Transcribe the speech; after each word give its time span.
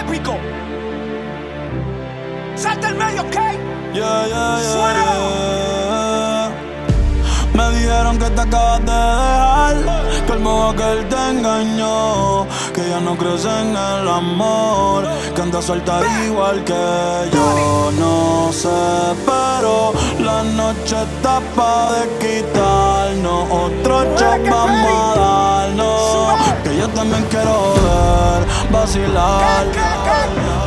Épico. 0.00 0.36
Salta 2.54 2.88
el 2.88 2.96
medio, 2.96 3.22
¿ok? 3.22 3.36
Yeah, 3.94 4.26
yeah, 4.26 4.60
yeah, 4.60 5.35
dijeron 8.16 8.18
que 8.18 8.30
te 8.30 8.40
acabas 8.40 8.80
de 8.80 8.92
dejar, 8.92 10.26
que 10.26 10.32
el 10.32 10.40
modo 10.40 10.74
que 10.74 10.92
él 10.92 11.08
te 11.08 11.30
engañó, 11.30 12.46
que 12.72 12.88
ya 12.88 13.00
no 13.00 13.16
crees 13.16 13.44
en 13.44 13.70
el 13.70 14.08
amor, 14.08 15.06
que 15.34 15.42
anda 15.42 15.62
suelta 15.62 16.00
igual 16.24 16.64
que 16.64 17.30
yo. 17.32 17.90
No 17.98 18.52
sé, 18.52 18.68
pero 19.24 19.92
la 20.20 20.42
noche 20.42 20.96
está 21.02 21.40
pa' 21.54 21.92
de 21.92 22.08
quitarnos, 22.18 23.50
otro 23.50 24.04
shot 24.16 24.48
vamos 24.50 25.16
a 25.16 25.20
darnos, 25.20 26.62
que 26.64 26.76
yo 26.78 26.88
también 26.88 27.24
quiero 27.30 27.74
ver, 27.74 28.72
vacilar. 28.72 29.64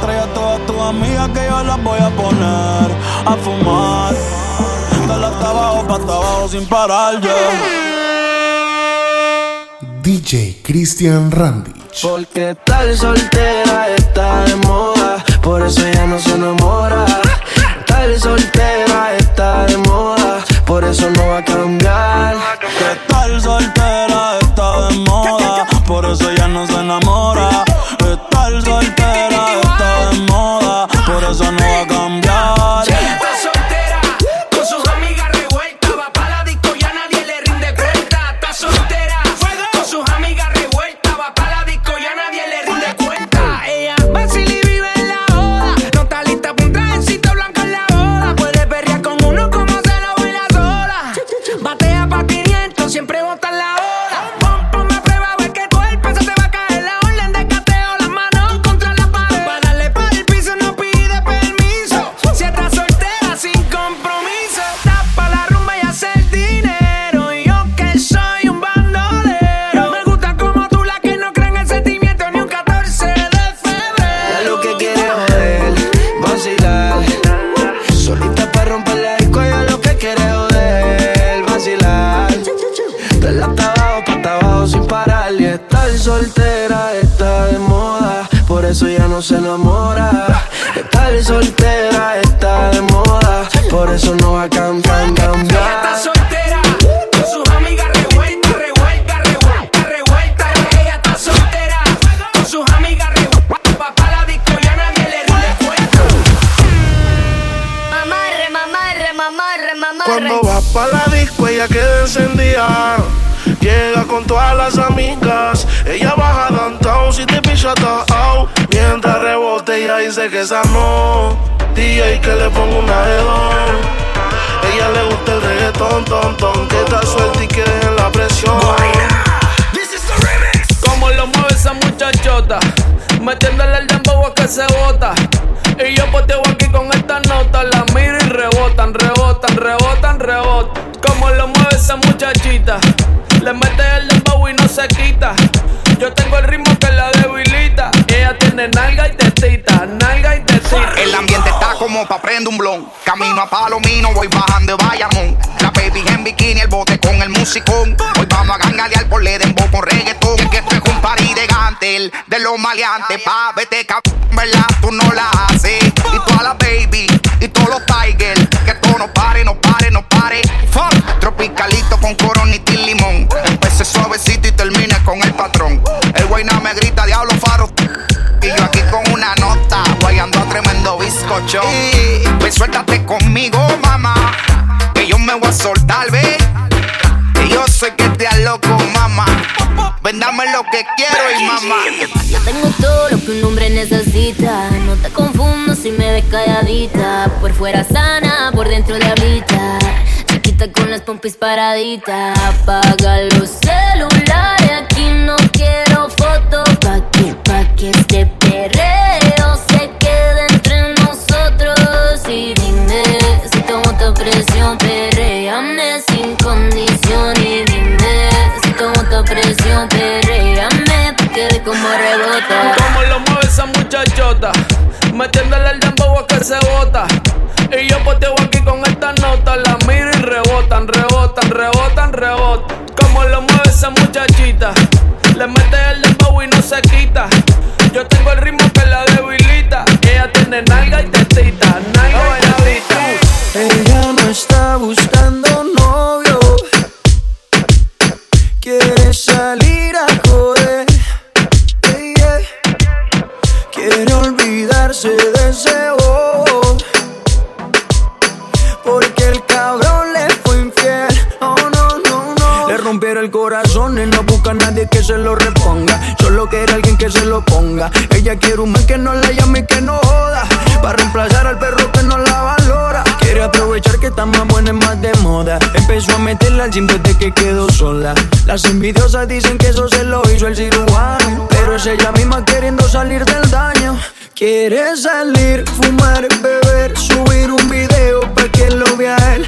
Trae 0.01 0.19
a 0.19 0.33
todas 0.33 0.65
tus 0.65 0.79
amigas 0.79 1.29
que 1.29 1.45
yo 1.45 1.63
las 1.63 1.83
voy 1.83 1.99
a 1.99 2.09
poner 2.09 2.91
a 3.25 3.35
fumar. 3.43 4.38
Abajo, 5.49 5.87
pa' 5.87 5.95
abajo 5.95 6.47
sin 6.47 6.65
parar, 6.67 7.19
yo. 7.21 7.29
DJ 10.03 10.61
Christian 10.63 11.31
Randich. 11.31 12.01
Porque 12.03 12.55
tal 12.63 12.95
soltera 12.95 13.89
está 13.97 14.43
de 14.45 14.55
moda, 14.57 15.23
por 15.41 15.65
eso 15.65 15.81
ya 15.91 16.05
no 16.05 16.19
se 16.19 16.33
enamora. 16.35 17.03
Tal 17.87 18.19
soltera 18.19 19.15
está 19.17 19.65
de 19.65 19.77
moda, 19.77 20.43
por 20.67 20.83
eso 20.83 21.09
no 21.09 21.27
va 21.29 21.39
a 21.39 21.45
cambiar. 21.45 22.35
Que 22.59 23.11
tal 23.11 23.41
soltera 23.41 24.37
está 24.39 24.48
no 89.19 89.23
se 89.23 89.35
enamora. 89.35 90.45
Estar 90.73 91.21
soltera 91.21 92.21
está 92.21 92.69
de 92.69 92.79
moda, 92.79 93.49
por 93.69 93.89
eso 93.93 94.15
no 94.15 94.33
va 94.33 94.43
a 94.43 94.49
cambiar, 94.49 95.01
Ella 95.01 95.11
está 95.11 95.31
cambiar. 95.31 95.99
soltera, 95.99 96.61
con 97.11 97.25
sus 97.33 97.49
amigas 97.53 97.87
revueltas, 97.99 98.53
revueltas, 98.53 99.19
revueltas, 99.27 99.89
revueltas. 99.89 100.47
Ella 100.79 100.95
está 100.95 101.17
soltera, 101.17 101.83
con 102.31 102.45
sus 102.45 102.71
amigas 102.71 103.09
revueltas. 103.13 103.81
Va 103.81 103.93
pa' 103.93 104.09
la 104.09 104.25
disco 104.25 104.53
y 104.63 104.67
a 104.67 104.75
nadie 104.77 105.03
le 105.13 105.23
rinde 105.27 105.65
cuenta. 105.65 106.01
Mamarre, 107.91 108.49
mamarre, 108.57 109.13
mamarre, 109.17 109.75
mamarre. 109.75 110.29
Cuando 110.29 110.43
va 110.47 110.61
pa' 110.73 110.87
la 110.87 111.13
disco 111.13 111.45
ella 111.45 111.67
queda 111.67 112.01
encendida 112.03 112.95
Llega 113.59 114.03
con 114.05 114.25
todas 114.25 114.55
las 114.55 114.77
amigas. 114.77 115.67
Ella 115.85 116.13
baja 116.15 116.49
downtown 116.49 117.13
si 117.13 117.25
te 117.25 117.41
picha 117.41 117.73
out. 118.13 118.49
Mientras 118.71 119.21
rebote 119.21 119.83
ella 119.83 119.97
dice 119.97 120.29
que 120.29 120.41
esa 120.41 120.61
no 120.71 121.37
DJ 121.75 122.19
que 122.21 122.35
le 122.35 122.49
ponga 122.49 122.77
una 122.77 123.07
hedón 123.07 123.77
Ella 124.73 124.89
le 124.89 125.03
gusta 125.03 125.33
el 125.33 125.41
reggaetón, 125.41 126.05
ton, 126.05 126.37
ton 126.37 126.67
Que 126.67 126.79
está 126.79 127.01
suelta 127.05 127.43
y 127.43 127.47
que 127.47 127.63
dejen 127.63 127.95
la 127.95 128.11
presión. 128.11 128.59
Como 130.81 131.09
lo 131.11 131.27
mueve 131.27 131.53
esa 131.53 131.73
muchachota, 131.73 132.59
metiéndole 133.21 133.77
el 133.77 133.87
dembow 133.87 134.25
a 134.25 134.33
que 134.33 134.47
se 134.47 134.65
bota. 134.67 135.13
Y 135.79 135.95
yo 135.95 136.05
poteo 136.11 136.41
aquí 136.49 136.67
con 136.67 136.87
esta 136.87 137.19
nota, 137.21 137.63
la 137.63 137.85
miro 137.95 138.17
y 138.17 138.29
rebotan, 138.29 138.93
rebotan, 138.93 139.55
rebotan, 139.55 140.19
rebotan. 140.19 140.88
Lo 141.39 141.47
mueve 141.47 141.69
esa 141.73 141.95
muchachita, 141.95 142.81
le 143.41 143.53
mete 143.53 143.83
el 143.97 144.09
dembow 144.09 144.49
y 144.49 144.53
no 144.55 144.67
se 144.67 144.85
quita. 144.89 145.33
Yo 145.97 146.11
tengo 146.11 146.37
el 146.37 146.43
ritmo 146.43 146.77
que 146.77 146.91
la 146.91 147.11
debilita. 147.11 147.91
Ella 148.09 148.37
tiene 148.37 148.67
nalga 148.67 149.07
y 149.07 149.15
El 150.97 151.15
ambiente 151.15 151.49
está 151.49 151.73
como 151.77 152.07
pa' 152.07 152.21
prender 152.21 152.47
un 152.47 152.57
blon. 152.57 152.89
Camino 153.03 153.41
a 153.41 153.49
Palomino, 153.49 154.13
voy 154.13 154.27
bajando 154.27 154.77
de 154.77 154.83
Bayamón. 154.83 155.37
La 155.59 155.71
baby 155.71 156.03
en 156.07 156.23
bikini, 156.23 156.61
el 156.61 156.67
bote 156.67 156.99
con 156.99 157.21
el 157.21 157.29
musicón. 157.29 157.97
Hoy 158.17 158.25
vamos 158.29 158.55
a 158.55 158.59
gangalear 158.59 159.07
por 159.09 159.21
le 159.21 159.37
dembow 159.37 159.69
con 159.69 159.83
reggaetón. 159.83 160.37
Que 160.49 160.57
esto 160.57 160.75
es 160.75 160.81
un 160.81 161.01
party 161.01 161.33
de 161.33 161.47
gantel, 161.47 162.11
de 162.27 162.39
los 162.39 162.57
maleantes. 162.57 163.21
Pa' 163.23 163.51
vete 163.55 163.85
cabrón, 163.85 164.19
¿verdad? 164.31 164.65
Tú 164.81 164.91
no 164.91 165.11
la 165.11 165.29
haces. 165.29 165.83
Y 165.83 166.19
toda 166.25 166.43
la 166.43 166.53
baby, 166.53 167.07
y 167.39 167.47
todos 167.49 167.69
los 167.69 167.85
tigers. 167.85 168.47
Que 168.65 168.73
todo 168.75 168.97
no 168.97 169.11
pare, 169.11 169.43
no 169.43 169.59
pare, 169.59 169.91
no 169.91 170.07
pare. 170.07 170.41
Fuck. 170.71 171.19
Tropicalito 171.19 171.99
con 171.99 172.15
coronita 172.15 172.71
y 172.71 172.77
limón. 172.77 173.27
Empecé 173.45 173.83
suavecito 173.83 174.47
y 174.47 174.51
termine 174.51 174.95
con 175.03 175.21
el 175.21 175.33
patrón. 175.33 175.81
El 176.15 176.25
guayna 176.27 176.59
me 176.61 176.73
grita, 176.75 177.05
diablo 177.05 177.33
faro. 177.39 177.69
Y 178.41 178.47
yo 178.47 178.63
aquí 178.63 178.79
con 178.89 179.08
una 179.19 179.35
nota, 179.35 179.83
guayando 179.99 180.39
a 180.39 180.43
tremendo 180.43 180.97
bizcocho. 180.97 181.59
Y 182.23 182.25
pues 182.39 182.55
suéltate 182.55 183.03
conmigo, 183.03 183.59
mamá. 183.83 184.13
Que 184.93 185.07
yo 185.07 185.19
me 185.19 185.33
voy 185.33 185.49
a 185.49 185.51
soltar, 185.51 186.09
ve. 186.09 186.37
Que 187.33 187.49
yo 187.49 187.67
sé 187.67 187.93
que 187.95 188.07
te 188.11 188.25
loco, 188.43 188.77
mamá. 188.93 189.25
Ven, 190.01 190.21
dame 190.21 190.45
lo 190.53 190.63
que 190.71 190.85
quiero 190.95 191.23
y 191.37 191.43
mamá. 191.43 191.75
Yo 192.29 192.39
tengo 192.45 192.69
todo 192.79 193.09
lo 193.09 193.19
que 193.19 193.31
un 193.31 193.43
hombre 193.43 193.69
necesita. 193.69 194.69
No 194.85 194.95
te 194.95 195.09
confundo 195.09 195.75
si 195.75 195.91
me 195.91 196.13
ves 196.13 196.25
calladita. 196.31 197.29
Por 197.41 197.53
fuera 197.53 197.83
sana, 197.83 198.51
por 198.55 198.69
dentro 198.69 198.97
diablita. 198.97 199.79
Chiquita 200.27 200.71
con 200.71 200.91
las 200.91 201.01
pompis 201.01 201.35
paraditas. 201.35 202.39
Apaga 202.39 203.17
los 203.37 203.49
celulares. 203.49 204.71
Aquí 204.81 205.09
no 205.25 205.35
quiero 205.51 206.09
fotos. 206.09 206.69
Pa' 206.77 207.01
que, 207.11 207.35
pa' 207.43 207.65
que 207.75 207.89
este 207.89 208.25
perreo 208.25 208.98
presión. 214.29 214.77
Perréame 214.77 216.01
sin 216.07 216.35
condición. 216.37 217.33
Y 217.37 217.63
dime 217.65 218.29
si 218.63 218.71
tomo 218.71 219.03
tu 219.09 219.23
presión. 219.25 219.87
Perréame 219.89 221.13
pa' 221.17 221.27
que 221.33 221.61
como 221.63 221.87
rebota. 221.89 222.75
Como 222.77 223.01
lo 223.03 223.19
mueve 223.19 223.47
esa 223.47 223.65
muchachota, 223.65 224.51
metiéndole 225.13 225.71
el 225.71 225.79
dembow 225.79 226.19
a 226.19 226.27
que 226.27 226.43
se 226.43 226.57
bota. 226.71 227.07
Y 227.71 227.87
yo 227.87 227.99
poteo 228.03 228.33
aquí 228.41 228.59
con 228.59 228.79
esta 228.85 229.13
nota, 229.13 229.55
la 229.57 229.77
miro 229.87 230.09
y 230.09 230.21
rebotan, 230.21 230.87
rebotan, 230.87 231.49
rebotan, 231.51 232.13
rebotan. 232.13 232.77
Como 232.99 233.23
lo 233.25 233.41
mueve 233.41 233.69
esa 233.69 233.89
muchachita, 233.91 234.73
le 235.35 235.47
mete 235.47 235.77
el 235.91 236.01
dembow 236.01 236.41
y 236.41 236.47
no 236.47 236.61
se 236.61 236.81
quita. 236.81 237.27
Yo 237.93 238.05
tengo 238.07 238.31
el 238.31 238.39
ritmo 238.39 238.71
que 238.73 238.85
la 238.85 239.05
debilita. 239.05 239.85
Ella 240.01 240.31
tiene 240.31 240.61
nalga 240.63 241.01
y 241.01 241.05
tetita, 241.05 241.28
está 244.29 244.77
buscando 244.77 245.63
novio. 245.75 246.39
Quiere 248.59 249.11
salir 249.13 249.95
a 249.95 250.05
joder. 250.27 250.85
Quiere 253.71 254.13
olvidarse 254.13 255.09
de 255.09 255.49
ese 255.49 255.89
bobo. 255.97 256.77
Porque 258.83 259.29
el 259.29 259.45
cabrón 259.45 260.13
le 260.13 260.29
fue 260.43 260.59
infiel. 260.59 261.07
Oh 261.41 261.55
no, 261.73 261.97
no, 262.07 262.35
no. 262.35 262.67
Le 262.67 262.77
rompieron 262.77 263.23
el 263.23 263.31
corazón 263.31 263.97
y 263.97 264.05
no 264.05 264.23
busca 264.23 264.51
a 264.51 264.53
nadie 264.53 264.87
que 264.89 265.03
se 265.03 265.17
lo 265.17 265.35
reponga. 265.35 265.99
Solo 266.19 266.47
quiere 266.47 266.73
alguien 266.73 266.97
que 266.97 267.09
se 267.09 267.25
lo 267.25 267.43
ponga. 267.43 267.89
Ella 268.15 268.37
quiere 268.37 268.61
un 268.61 268.73
man 268.73 268.85
que 268.85 268.97
no 268.97 269.13
la 269.15 269.31
llame 269.31 269.59
y 269.59 269.65
que 269.65 269.81
no 269.81 269.97
joda. 269.97 270.47
Para 270.83 270.97
reemplazar 270.97 271.47
al 271.47 271.57
perro 271.57 271.78
está 274.19 274.25
más 274.25 274.47
buena, 274.49 274.71
es 274.71 274.75
más 274.75 275.01
de 275.01 275.13
moda. 275.21 275.59
Empezó 275.75 276.15
a 276.15 276.19
meterla 276.19 276.65
al 276.65 276.71
gym 276.71 276.87
desde 276.87 277.17
que 277.17 277.31
quedó 277.31 277.69
sola. 277.71 278.13
Las 278.45 278.65
envidiosas 278.65 279.25
dicen 279.29 279.57
que 279.57 279.69
eso 279.69 279.87
se 279.87 280.03
lo 280.03 280.21
hizo 280.35 280.47
el 280.47 280.57
cirujano. 280.57 281.47
Pero 281.49 281.75
es 281.75 281.85
ella 281.85 282.11
misma 282.11 282.43
queriendo 282.43 282.83
salir 282.89 283.23
del 283.23 283.49
daño. 283.49 283.97
Quiere 284.35 284.97
salir, 284.97 285.63
fumar, 285.69 286.27
beber, 286.41 286.97
subir 286.97 287.49
un 287.49 287.69
video 287.69 288.19
para 288.33 288.49
que 288.49 288.69
lo 288.71 288.97
vea 288.97 289.15
él 289.35 289.47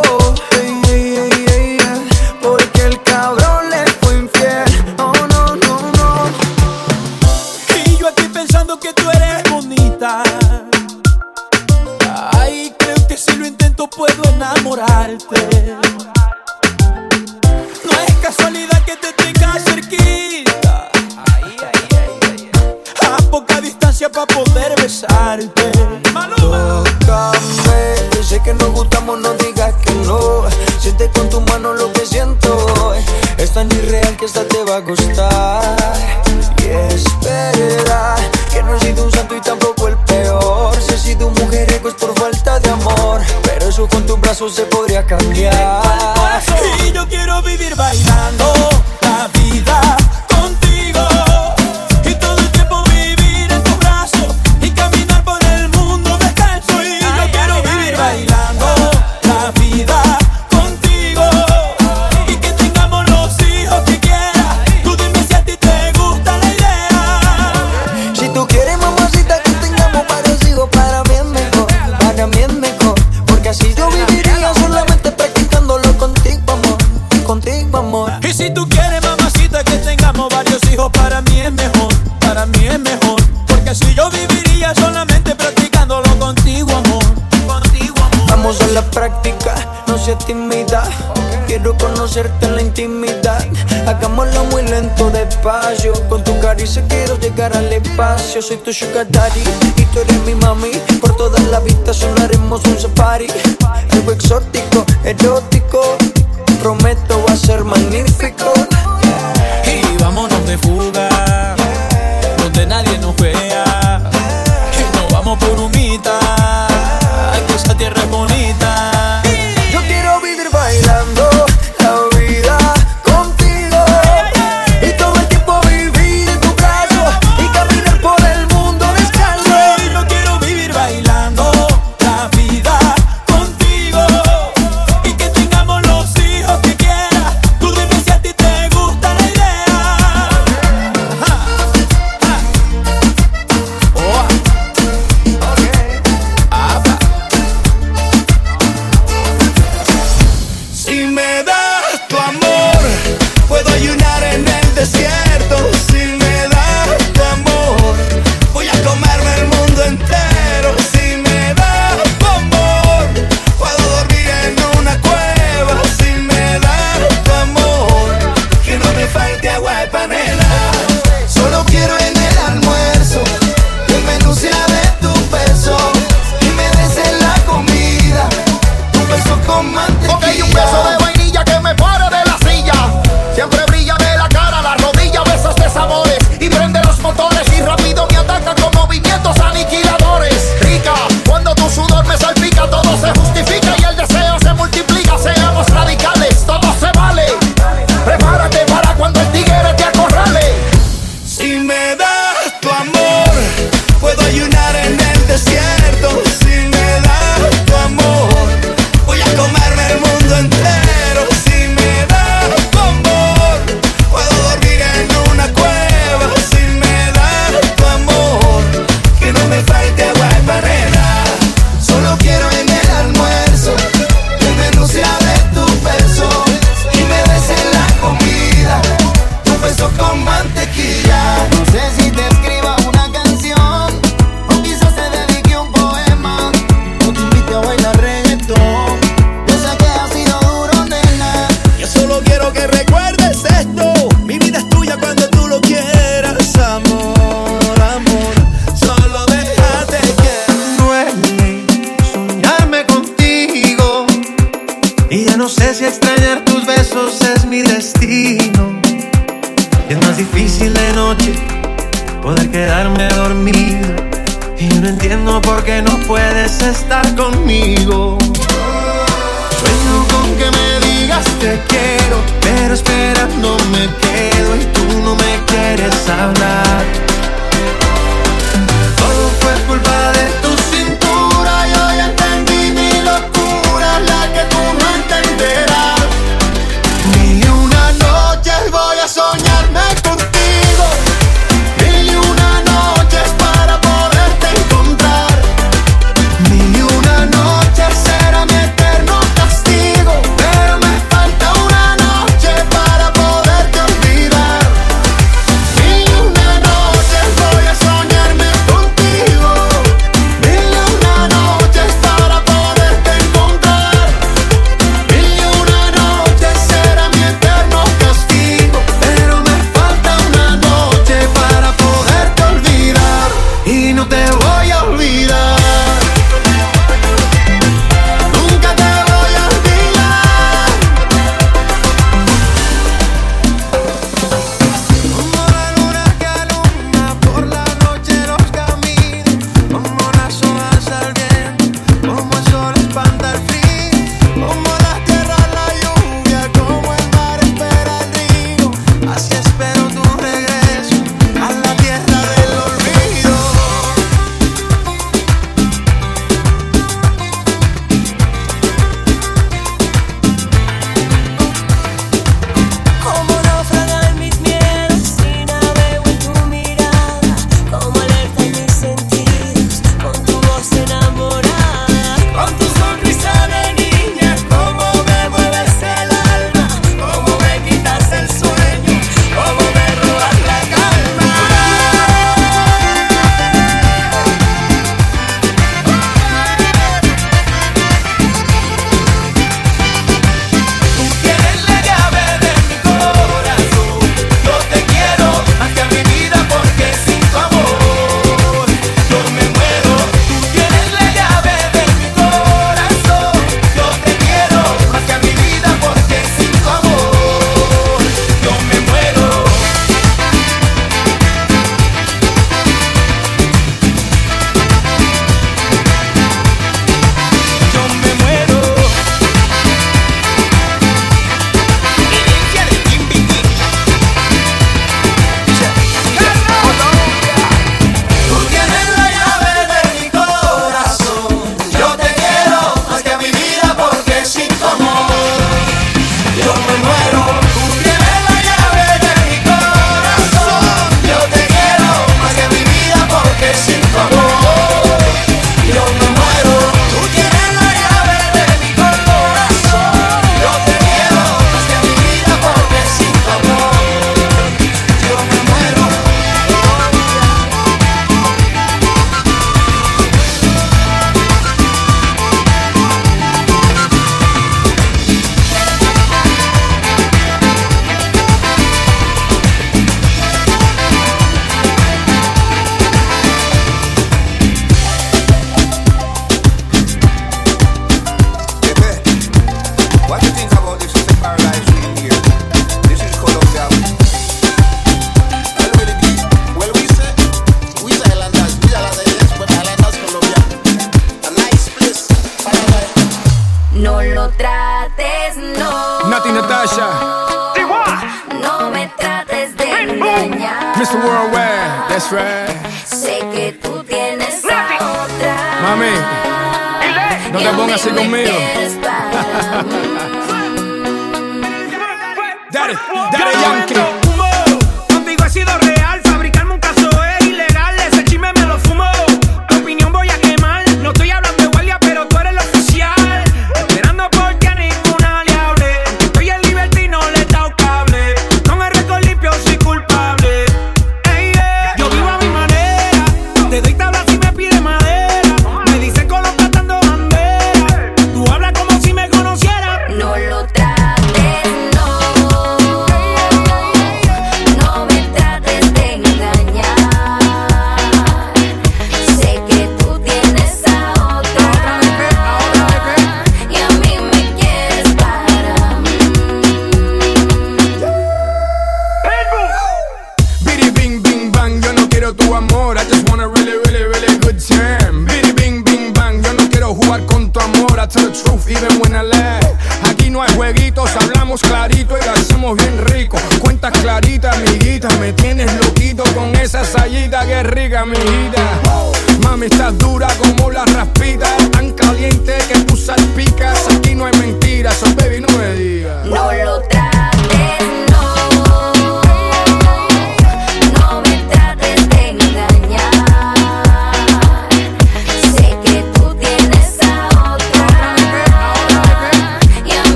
No 14.71 14.77
es 18.07 18.15
casualidad 18.21 18.85
que 18.85 18.95
te 18.95 19.11
tenga 19.11 19.59
cerquita. 19.59 20.89
A 23.01 23.17
poca 23.29 23.59
distancia 23.59 24.09
para 24.09 24.27
poder 24.27 24.73
besarte. 24.81 25.71
Tócame, 26.37 27.95
yo 28.15 28.23
sé 28.23 28.41
que 28.43 28.53
nos 28.53 28.71
gustamos, 28.71 29.19
no 29.19 29.33
digas 29.33 29.73
que 29.83 29.93
no. 30.05 30.45
Siente 30.79 31.11
con 31.11 31.29
tu 31.29 31.41
mano 31.41 31.73
lo 31.73 31.91
que 31.91 32.05
siento. 32.05 32.93
Es 33.37 33.51
tan 33.51 33.69
irreal 33.73 34.15
que 34.15 34.23
esta 34.23 34.45
te 34.47 34.63
va 34.63 34.77
a 34.77 34.79
gustar. 34.79 35.60
eso 44.41 44.49
se 44.49 44.65
podría 44.65 45.05
cambiar. 45.05 45.60
conocerte 92.11 92.45
en 92.45 92.55
la 92.55 92.61
intimidad. 92.61 93.47
Hagámoslo 93.87 94.43
muy 94.45 94.63
lento, 94.63 95.09
despacio. 95.11 95.93
Con 96.09 96.23
tu 96.23 96.37
caricia 96.39 96.83
quiero 96.89 97.17
llegar 97.17 97.55
al 97.55 97.71
espacio. 97.71 98.41
Soy 98.41 98.57
tu 98.57 98.73
sugar 98.73 99.09
daddy 99.09 99.41
y 99.77 99.85
tú 99.85 99.99
eres 99.99 100.19
mi 100.25 100.35
mami. 100.35 100.71
Por 100.99 101.15
toda 101.15 101.39
la 101.51 101.59
vista 101.61 101.93
solo 101.93 102.21
haremos 102.21 102.65
un 102.65 102.77
safari. 102.77 103.27
Algo 103.91 104.11
exótico, 104.11 104.85
erótico. 105.05 105.97
Prometo 106.61 107.23
va 107.27 107.33
a 107.33 107.37
ser 107.37 107.63
magnífico. 107.63 108.30
Te 271.41 271.59
quiero, 271.69 272.40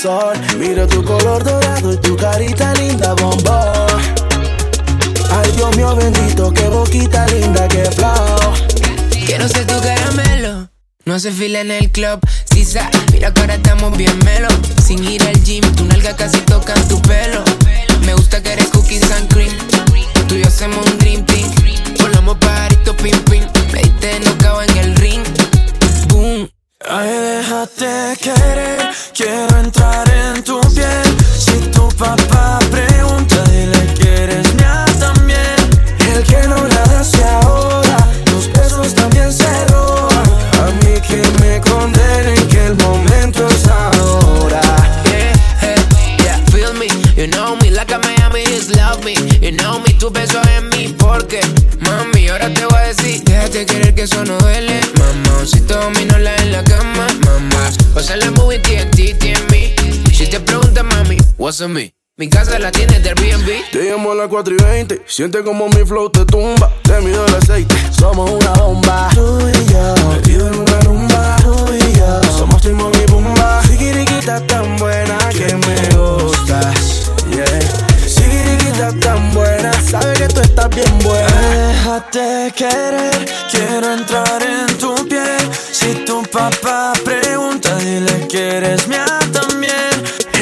sol. 0.00 0.34
Miro 0.58 0.86
tu 0.86 1.04
color 1.04 1.44
dorado 1.44 1.92
y 1.92 1.96
tu 1.98 2.16
carita 2.16 2.72
linda, 2.74 3.14
bombón. 3.14 4.00
Ay, 5.30 5.52
Dios 5.52 5.76
mío 5.76 5.94
bendito, 5.94 6.52
qué 6.52 6.68
boquita 6.68 7.26
linda, 7.28 7.68
qué 7.68 7.84
flow. 7.90 8.54
Quiero 9.26 9.46
ser 9.48 9.66
tu 9.66 9.78
caramelo. 9.80 10.68
No 11.04 11.14
hace 11.14 11.30
fila 11.32 11.60
en 11.60 11.70
el 11.70 11.90
club, 11.90 12.20
Sisa, 12.50 12.88
mira 13.12 13.32
que 13.32 13.40
ahora 13.40 13.54
estamos 13.54 13.96
bien 13.96 14.16
melo. 14.24 14.48
Sin 14.84 15.04
ir 15.06 15.22
al 15.22 15.42
gym, 15.44 15.64
tu 15.74 15.84
nalga 15.84 16.16
casi 16.16 16.38
toca 16.42 16.74
tu 16.88 17.00
pelo. 17.02 17.42
Me 18.06 18.14
gusta 18.14 18.42
que 18.42 18.52
eres 18.52 18.68
cookies 18.68 19.10
and 19.12 19.32
cream. 19.32 19.52
Tú 20.28 20.34
y 20.36 20.42
yo 20.42 20.48
hacemos 20.48 20.84
un 20.86 20.98
dream 20.98 21.24
team. 21.26 21.50
Volamos 22.00 22.38
pajarito 22.38 22.96
pim 22.96 23.18
pim. 23.24 23.44
Me 23.72 23.82
diste 23.82 24.20
nocao 24.20 24.62
en 24.62 24.76
el 24.78 24.94
déjate 53.50 53.66
querer 53.66 53.94
que 53.94 54.02
eso 54.02 54.24
no 54.24 54.38
duele, 54.38 54.80
mamá, 54.98 55.44
si 55.44 55.60
te 55.60 55.74
domino 55.74 56.18
la 56.18 56.34
en 56.36 56.52
la 56.52 56.62
cama, 56.62 57.06
mamá, 57.24 57.70
pasa 57.94 58.16
la 58.16 58.30
movie 58.30 58.58
TNT, 58.58 59.18
TNB, 59.18 60.12
si 60.12 60.26
te 60.26 60.40
preguntas, 60.40 60.84
mami, 60.84 61.16
what's 61.36 61.60
on 61.60 61.72
me, 61.72 61.92
mi 62.16 62.28
casa 62.28 62.58
la 62.58 62.70
tienes 62.70 63.02
del 63.02 63.18
Airbnb, 63.18 63.70
Te 63.72 63.90
llamo 63.90 64.12
a 64.12 64.14
las 64.14 64.28
4 64.28 64.54
y 64.54 64.62
20, 64.62 65.02
siente 65.06 65.42
como 65.42 65.68
mi 65.68 65.84
flow 65.84 66.10
te 66.10 66.24
tumba. 66.26 66.70
Te 66.82 67.00
mido 67.00 67.24
el 67.26 67.34
aceite, 67.34 67.74
somos 67.98 68.30
una 68.30 68.52
bomba. 68.52 69.08
Tú 69.14 69.38
y 69.48 69.72
yo, 69.72 69.94
metido 70.10 70.48
en 70.48 70.54
una 70.54 70.80
rumba. 70.80 71.36
Tú 71.42 71.66
y 71.72 71.98
yo, 71.98 72.22
somos 72.36 72.60
Timón 72.60 72.92
y 72.94 73.10
Pumba. 73.10 73.62
Sigiriquita 73.64 74.46
tan 74.46 74.76
buena 74.76 75.18
que 75.30 75.56
me 75.56 75.96
gustas. 75.96 77.10
Yeah. 77.34 77.79
Tan 78.80 79.34
buena, 79.34 79.70
sabe 79.82 80.14
que 80.14 80.28
tú 80.28 80.40
estás 80.40 80.70
bien 80.70 80.98
buena. 81.00 81.26
Déjate 81.26 82.50
querer, 82.56 83.30
quiero 83.50 83.92
entrar 83.92 84.42
en 84.42 84.78
tu 84.78 84.94
piel. 85.06 85.38
Si 85.70 85.92
tu 86.06 86.22
papá 86.22 86.94
pregunta, 87.04 87.76
dile 87.76 88.26
que 88.26 88.56
eres 88.56 88.88
mía 88.88 89.18
también. 89.32 89.92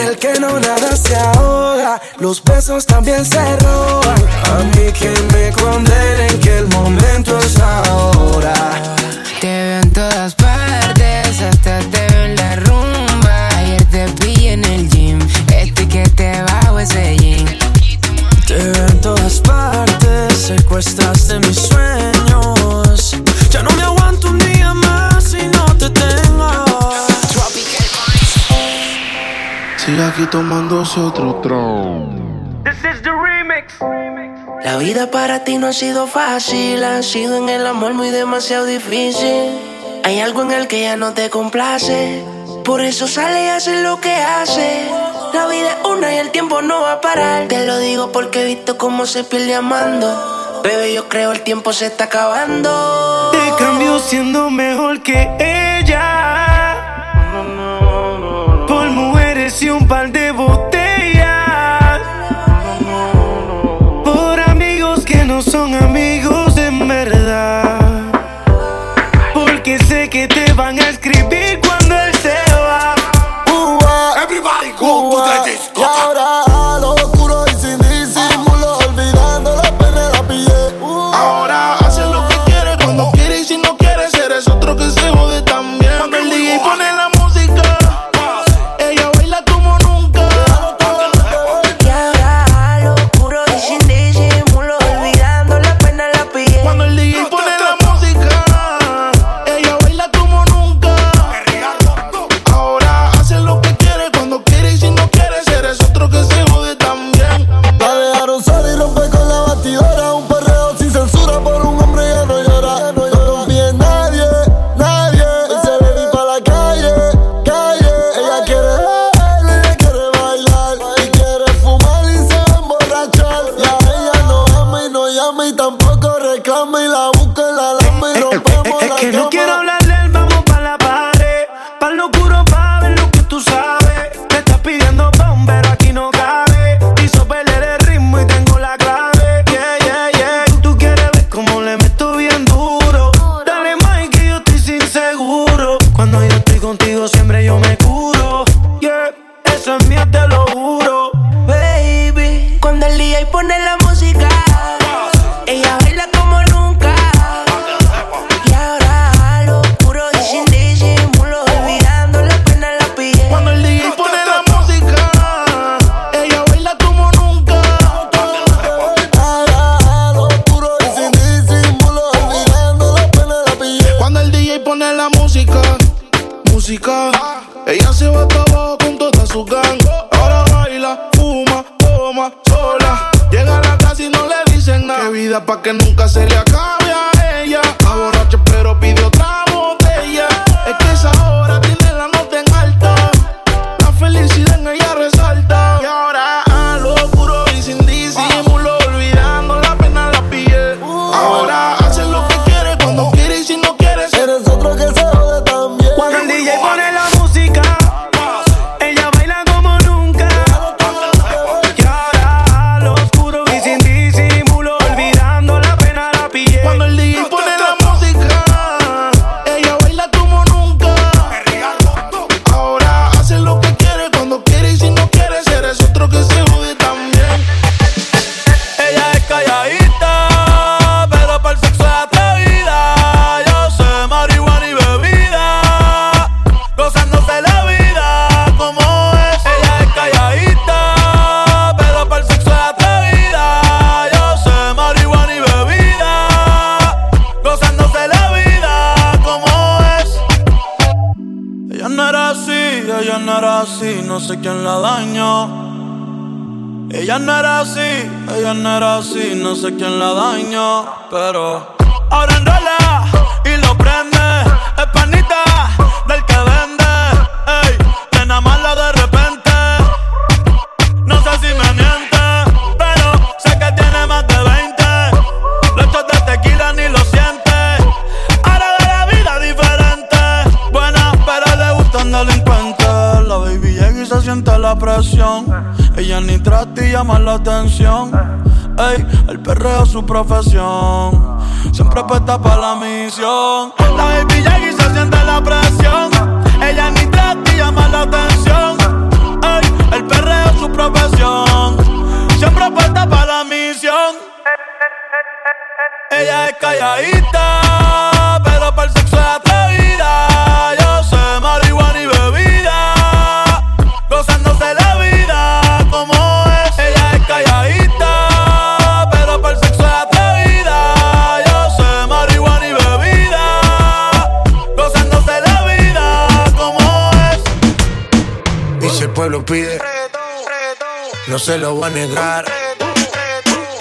El 0.00 0.16
que 0.18 0.38
no 0.38 0.60
nada 0.60 0.96
se 0.96 1.16
ahoga, 1.16 2.00
los 2.20 2.42
besos 2.44 2.86
también 2.86 3.24
se 3.24 3.56
roban. 3.56 4.22
A 4.44 4.58
mí 4.76 4.92
que 4.92 5.12
me 5.34 5.50
condenen 5.50 6.40
que 6.40 6.58
el 6.58 6.68
momento 6.68 7.36
es 7.40 7.58
ahora. 7.58 8.54
te 9.40 9.48
veo 9.48 9.80
en 9.80 9.92
todas 9.92 10.34
partes, 10.36 10.57
todas 19.38 19.40
partes, 19.40 20.34
secuestraste 20.34 21.38
mis 21.40 21.56
sueños. 21.56 23.16
Ya 23.50 23.62
no 23.62 23.70
me 23.72 23.82
aguanto 23.82 24.28
un 24.28 24.38
día 24.38 24.74
más 24.74 25.24
si 25.24 25.46
no 25.48 25.64
te 25.76 25.90
tengo. 25.90 26.48
Sigue 29.76 30.04
aquí 30.04 30.26
tomándose 30.26 31.00
otro 31.00 31.36
tron. 31.36 32.62
This 32.64 32.78
is 32.84 33.02
the 33.02 33.10
remix. 33.10 33.74
La 34.62 34.76
vida 34.76 35.10
para 35.10 35.44
ti 35.44 35.56
no 35.56 35.68
ha 35.68 35.72
sido 35.72 36.06
fácil, 36.06 36.82
ha 36.84 37.02
sido 37.02 37.36
en 37.36 37.48
el 37.48 37.66
amor 37.66 37.94
muy 37.94 38.10
demasiado 38.10 38.66
difícil. 38.66 39.58
Hay 40.04 40.20
algo 40.20 40.42
en 40.42 40.52
el 40.52 40.68
que 40.68 40.82
ya 40.82 40.96
no 40.96 41.12
te 41.14 41.30
complace, 41.30 42.24
por 42.64 42.80
eso 42.80 43.06
sale 43.06 43.44
y 43.44 43.48
hace 43.48 43.82
lo 43.82 44.00
que 44.00 44.14
hace. 44.14 44.88
La 45.32 45.46
vida 45.46 45.72
es 45.72 45.84
una 45.84 46.14
y 46.14 46.18
el 46.18 46.30
tiempo 46.30 46.62
no 46.62 46.80
va 46.82 46.92
a 46.92 47.00
parar. 47.00 47.48
Te 47.48 47.66
lo 47.66 47.78
digo 47.78 48.12
porque 48.12 48.42
he 48.42 48.44
visto 48.44 48.78
cómo 48.78 49.06
se 49.06 49.24
pierde 49.24 49.54
amando. 49.54 50.60
Bebé, 50.62 50.92
yo 50.94 51.08
creo 51.08 51.32
el 51.32 51.42
tiempo 51.42 51.72
se 51.72 51.86
está 51.86 52.04
acabando. 52.04 53.30
Te 53.32 53.64
cambio 53.64 53.98
siendo 53.98 54.50
mejor 54.50 55.02
que 55.02 55.28
ella. 55.38 56.76
Por 58.66 58.90
mujeres 58.90 59.62
y 59.62 59.70
un 59.70 59.86
par 59.86 60.10
de 60.10 60.32
botellas. 60.32 62.00
Por 64.04 64.40
amigos 64.40 65.04
que 65.04 65.24
no 65.24 65.42
son 65.42 65.74
amigos 65.74 66.56
en 66.56 66.88
verdad. 66.88 67.78
Porque 69.34 69.78
sé 69.78 70.08
que 70.08 70.26
te 70.26 70.52
van 70.54 70.78
a 70.80 70.88
escribir 70.88 71.60
Cuando 86.60 86.87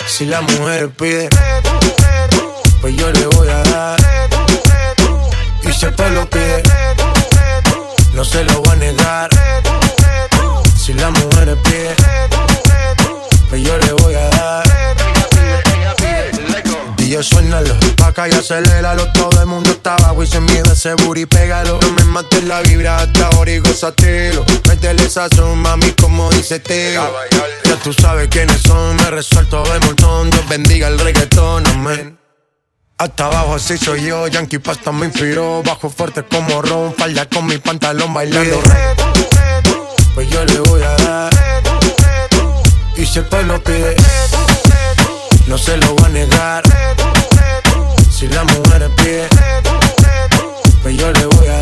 Si 0.06 0.26
la 0.26 0.42
mujer 0.42 0.90
pide, 0.90 1.30
pues 2.82 2.96
yo 2.96 3.12
le 3.12 3.26
voy 3.28 3.50
a 3.50 3.64
dar. 3.64 4.00
Y 5.64 5.72
si 5.72 5.86
el 5.86 6.14
lo 6.14 6.30
pide, 6.30 6.64
no 8.14 8.24
se 8.24 8.44
lo 8.44 8.62
voy 8.62 8.74
a 8.74 8.76
negar. 8.76 9.30
Si 10.76 10.94
la 10.94 11.10
mujer 11.10 11.58
pide, 11.64 11.96
pues 13.50 13.62
yo 13.64 13.78
le 13.78 13.92
voy 13.94 14.16
a 14.16 14.30
dar. 14.30 14.37
Oye, 17.18 17.24
suénalo, 17.24 17.76
pa' 17.96 18.08
acá 18.08 18.28
y 18.28 18.32
aceléralo. 18.32 19.12
Todo 19.14 19.42
el 19.42 19.48
mundo 19.48 19.72
está 19.72 19.96
abajo 19.96 20.22
y 20.22 20.28
se 20.28 20.40
miedo 20.40 20.72
ese 20.72 20.94
booty, 20.94 21.26
pégalo. 21.26 21.80
No 21.82 21.92
me 21.94 22.04
mates 22.04 22.44
la 22.44 22.62
vibra 22.62 22.98
hasta 22.98 23.28
ahora 23.28 23.52
y 23.52 23.58
gózatelo. 23.58 24.46
Métele 24.68 25.04
esa 25.04 25.28
son, 25.36 25.58
mami, 25.58 25.92
como 25.94 26.30
dice 26.30 26.60
Teo. 26.60 27.12
Ya 27.66 27.76
tú 27.78 27.92
sabes 27.92 28.28
quiénes 28.28 28.62
son, 28.62 28.96
me 28.98 29.10
resuelto 29.10 29.64
de 29.64 29.80
montón. 29.80 30.30
Dios 30.30 30.48
bendiga 30.48 30.90
el 30.90 31.00
reggaetón, 31.00 31.66
amén. 31.68 32.20
Hasta 33.00 33.26
abajo 33.26 33.56
así 33.56 33.78
soy 33.80 34.06
yo, 34.06 34.28
Yankee 34.28 34.60
Pasta 34.60 34.92
me 34.92 35.06
inspiró 35.06 35.62
Bajo 35.62 35.88
fuerte 35.88 36.24
como 36.24 36.64
Ron, 36.64 36.96
falda 36.96 37.28
con 37.30 37.46
mi 37.46 37.60
pantalón 37.60 38.12
bailando 38.12 38.60
Pues 40.16 40.28
yo 40.32 40.44
le 40.44 40.60
voy 40.62 40.82
a 40.82 40.96
dar 41.04 41.30
Y 42.96 43.06
si 43.06 43.20
el 43.20 43.26
pueblo 43.26 43.64
pide 43.64 43.96
No 45.46 45.60
se 45.60 45.78
lo 45.78 45.96
va 45.98 46.08
a 46.08 46.10
negar 46.10 46.87
si 48.18 48.28
la 48.30 48.44
mujer 48.46 48.90
pide, 48.96 49.28
pues 50.82 50.98
yo 50.98 51.12
le 51.12 51.26
voy 51.28 51.48
a 51.50 51.57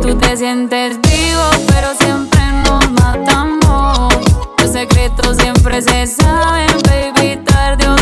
tú 0.00 0.16
te 0.16 0.36
sientes 0.36 0.98
vivo, 1.02 1.50
pero 1.68 1.88
siempre 1.98 2.40
nos 2.64 2.90
matamos. 2.92 4.14
Los 4.58 4.72
secretos 4.72 5.36
siempre 5.36 5.82
se 5.82 6.06
saben, 6.06 6.68
baby, 6.86 7.36
tarde 7.44 7.88
o 7.88 8.01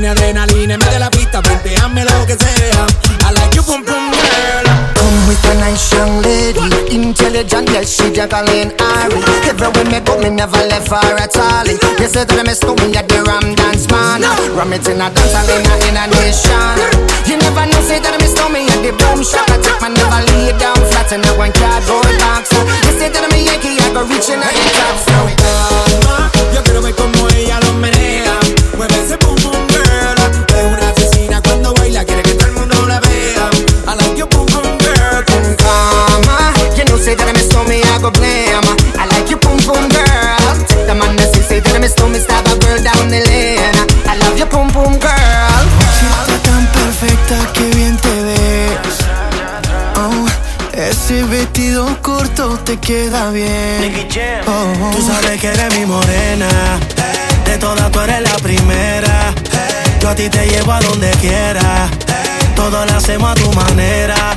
tiene 0.00 0.12
adrenalina 0.12 0.74
en 0.74 0.80
vez 0.80 0.90
de 0.92 0.98
la 0.98 1.10
pista, 1.10 1.42
planteame 1.42 2.04
lo 2.04 2.26
que 2.26 2.32
sea. 2.32 2.86
I 3.28 3.34
like 3.34 3.54
you, 3.54 3.62
boom 3.62 3.84
boom 3.84 4.10
girl. 4.10 4.64
Come 4.96 5.28
with 5.28 5.44
a 5.44 5.54
nice 5.60 5.92
young 5.92 6.22
lady, 6.22 6.64
intelligent, 6.88 7.68
yes, 7.68 8.00
she 8.00 8.10
juggling 8.10 8.72
Ari. 8.80 9.20
Everywhere 9.44 9.84
me 9.84 10.00
go, 10.00 10.16
me 10.16 10.30
never 10.30 10.56
left 10.72 10.88
her 10.88 11.16
at 11.20 11.36
all. 11.36 11.68
You 11.68 12.08
say 12.08 12.24
that 12.24 12.32
I 12.32 12.42
miss 12.48 12.64
me 12.64 12.96
a 12.96 13.02
the 13.04 13.20
Ram 13.28 13.54
Dance 13.54 13.90
Man. 13.92 14.24
Ram 14.56 14.72
it 14.72 14.88
in 14.88 15.04
a 15.04 15.12
dance, 15.12 15.36
I 15.36 15.44
in 15.52 15.68
a, 15.68 15.74
in 15.84 15.96
a 16.00 16.04
nation. 16.16 16.80
You 17.28 17.36
never 17.36 17.68
know, 17.68 17.80
say 17.84 18.00
that 18.00 18.16
I 18.16 18.18
miss 18.24 18.32
me 18.48 18.72
a 18.72 18.76
the 18.80 18.96
boom 18.96 19.20
shop. 19.20 19.52
I 19.52 19.60
take 19.60 19.84
my 19.84 19.92
never 19.92 20.20
lay 20.32 20.56
down 20.56 20.80
flat 20.88 21.12
in 21.12 21.20
a 21.28 21.32
one 21.36 21.52
cardboard 21.52 22.08
box. 22.24 22.48
You 22.88 22.96
say 22.96 23.12
that 23.12 23.20
I'm 23.20 23.36
a 23.36 23.36
Yankee, 23.36 23.76
I 23.76 23.92
go 23.92 24.08
reaching 24.08 24.40
out 24.40 24.48
the 24.48 24.64
top. 24.80 24.96
So, 25.04 25.12
mama, 26.08 26.32
yo 26.56 26.62
quiero 26.64 26.80
ver 26.80 26.96
como 26.96 27.28
ella 27.36 27.60
lo 27.60 27.74
menea. 27.76 28.19
say 37.00 37.14
that 37.16 37.28
I 37.28 37.32
miss 37.32 37.48
me, 37.64 37.80
I 37.80 37.96
go 37.98 38.10
blame. 38.12 38.60
I 39.00 39.08
like 39.08 39.30
you, 39.32 39.38
boom 39.40 39.56
boom 39.64 39.88
girl. 39.88 40.52
Take 40.68 40.84
the 40.84 40.94
man 40.94 41.16
that 41.16 41.32
say, 41.32 41.42
say 41.42 41.60
that 41.60 41.74
I 41.74 41.80
miss 41.80 41.96
me, 41.96 42.20
stab 42.20 42.44
a 42.44 42.54
girl 42.60 42.78
down 42.84 43.08
the 43.08 43.24
lane. 43.24 43.76
I 44.04 44.20
love 44.20 44.36
you, 44.36 44.46
boom 44.46 44.68
boom 44.68 45.00
girl. 45.00 45.64
Chica 45.96 46.36
tan 46.44 46.64
perfecta, 46.76 47.36
que 47.56 47.64
bien 47.72 47.96
te 47.96 48.14
ves. 48.22 48.96
Oh, 49.96 50.28
ese 50.76 51.24
vestido 51.24 51.88
corto 52.02 52.58
te 52.64 52.76
queda 52.76 53.30
bien. 53.30 54.08
Oh. 54.46 54.90
Tú 54.92 55.00
sabes 55.02 55.40
que 55.40 55.48
eres 55.48 55.74
mi 55.78 55.86
morena. 55.86 56.78
De 57.46 57.56
todas 57.58 57.90
tú 57.90 58.00
eres 58.00 58.20
la 58.20 58.36
primera. 58.36 59.32
Yo 60.00 60.08
a 60.10 60.14
ti 60.14 60.28
te 60.28 60.46
llevo 60.46 60.72
a 60.72 60.80
donde 60.80 61.10
quiera. 61.20 61.88
Todo 62.54 62.84
lo 62.84 62.92
hacemos 62.92 63.30
a 63.30 63.34
tu 63.34 63.50
manera 63.52 64.36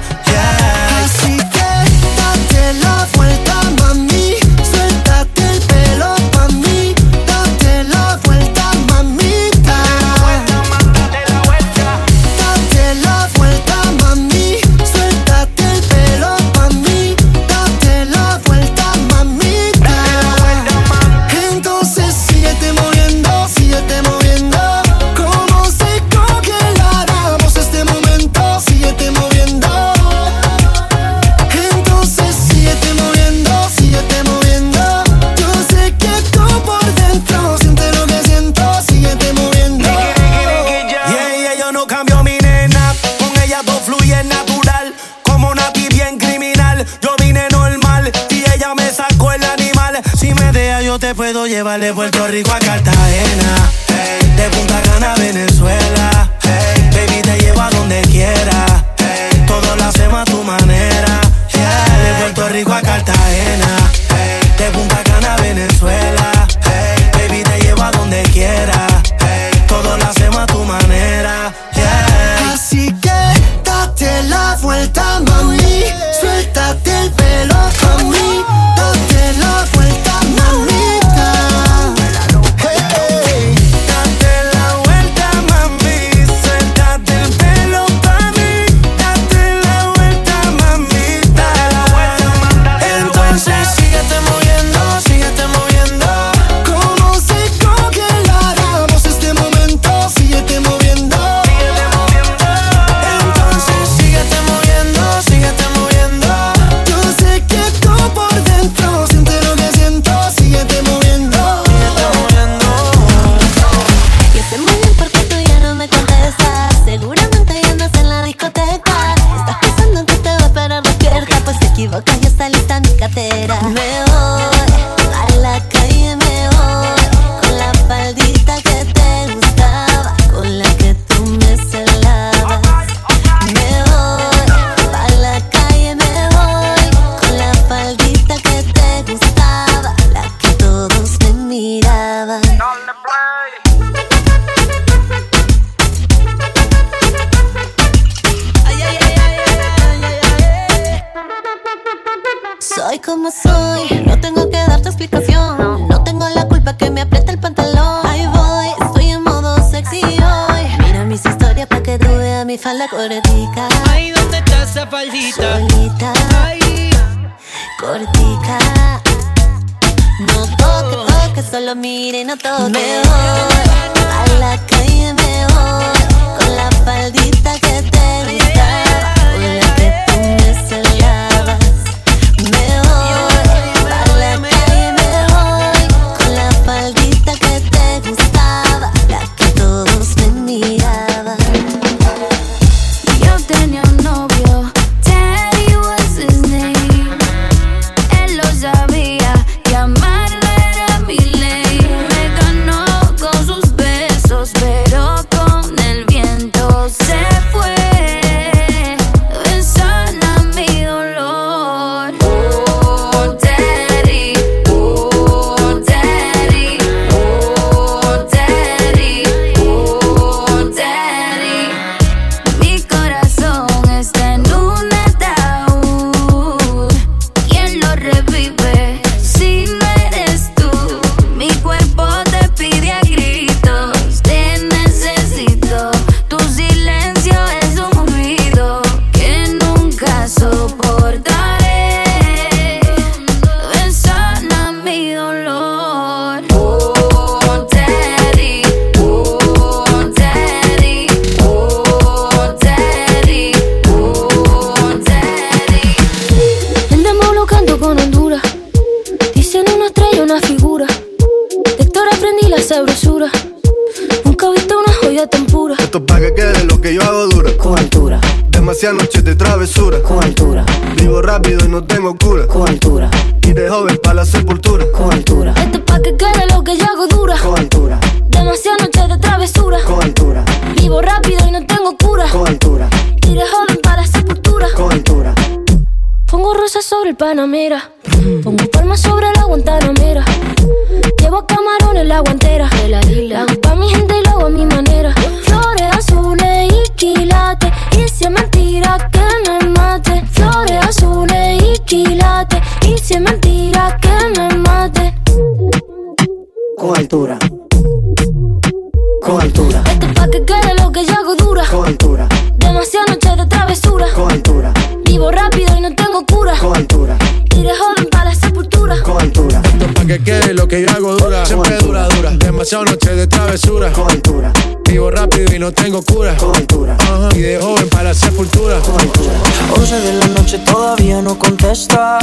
Con 309.24 309.40
altura. 309.40 309.82
Esto 309.90 310.06
es 310.06 310.14
pa' 310.14 310.28
que 310.28 310.44
quede 310.44 310.76
lo 310.76 310.92
que 310.92 311.06
yo 311.06 311.14
hago 311.14 311.36
dura. 311.36 311.66
Con 311.72 311.88
altura. 311.88 312.28
Demasiadas 312.58 313.10
noches 313.10 313.38
de 313.38 313.46
travesura. 313.46 314.08
Con 314.14 314.30
altura. 314.30 314.74
Vivo 315.06 315.32
rápido 315.32 315.78
y 315.78 315.82
no 315.82 315.96
tengo 315.96 316.26
cura. 316.26 316.58
Con 316.60 316.76
altura. 316.76 317.18
Y 317.56 317.64
de 317.64 317.74
joven 317.74 318.10
para 318.12 318.26
la 318.26 318.36
sepultura. 318.36 319.02
Con 319.02 319.22
altura. 319.22 319.62
Esto 319.64 319.86
es 319.86 319.92
pa' 319.94 320.06
que 320.06 320.20
quede 320.22 320.54
lo 320.54 320.68
que 320.68 320.82
yo 320.82 320.90
hago 320.90 321.16
dura. 321.16 321.46
Siempre 321.46 321.78
dura, 321.78 322.08
dura. 322.10 322.32
Demasiadas 322.32 322.92
noches 322.92 323.16
de 323.16 323.28
travesura. 323.28 323.94
Con 323.94 324.12
altura. 324.12 324.52
Vivo 324.90 325.10
rápido 325.10 325.56
y 325.56 325.60
no 325.60 325.72
tengo 325.72 326.02
cura. 326.02 326.36
Con 326.36 326.54
altura. 326.54 326.98
Ajá. 327.00 327.30
Y 327.34 327.40
de 327.40 327.62
joven 327.62 327.88
para 327.88 328.04
la 328.04 328.14
sepultura. 328.14 328.80
Con 328.80 329.00
altura. 329.00 329.34
11 329.78 330.00
de 330.02 330.14
la 330.16 330.28
noche 330.28 330.58
todavía 330.60 331.22
no 331.22 331.40
contesta. 331.40 332.20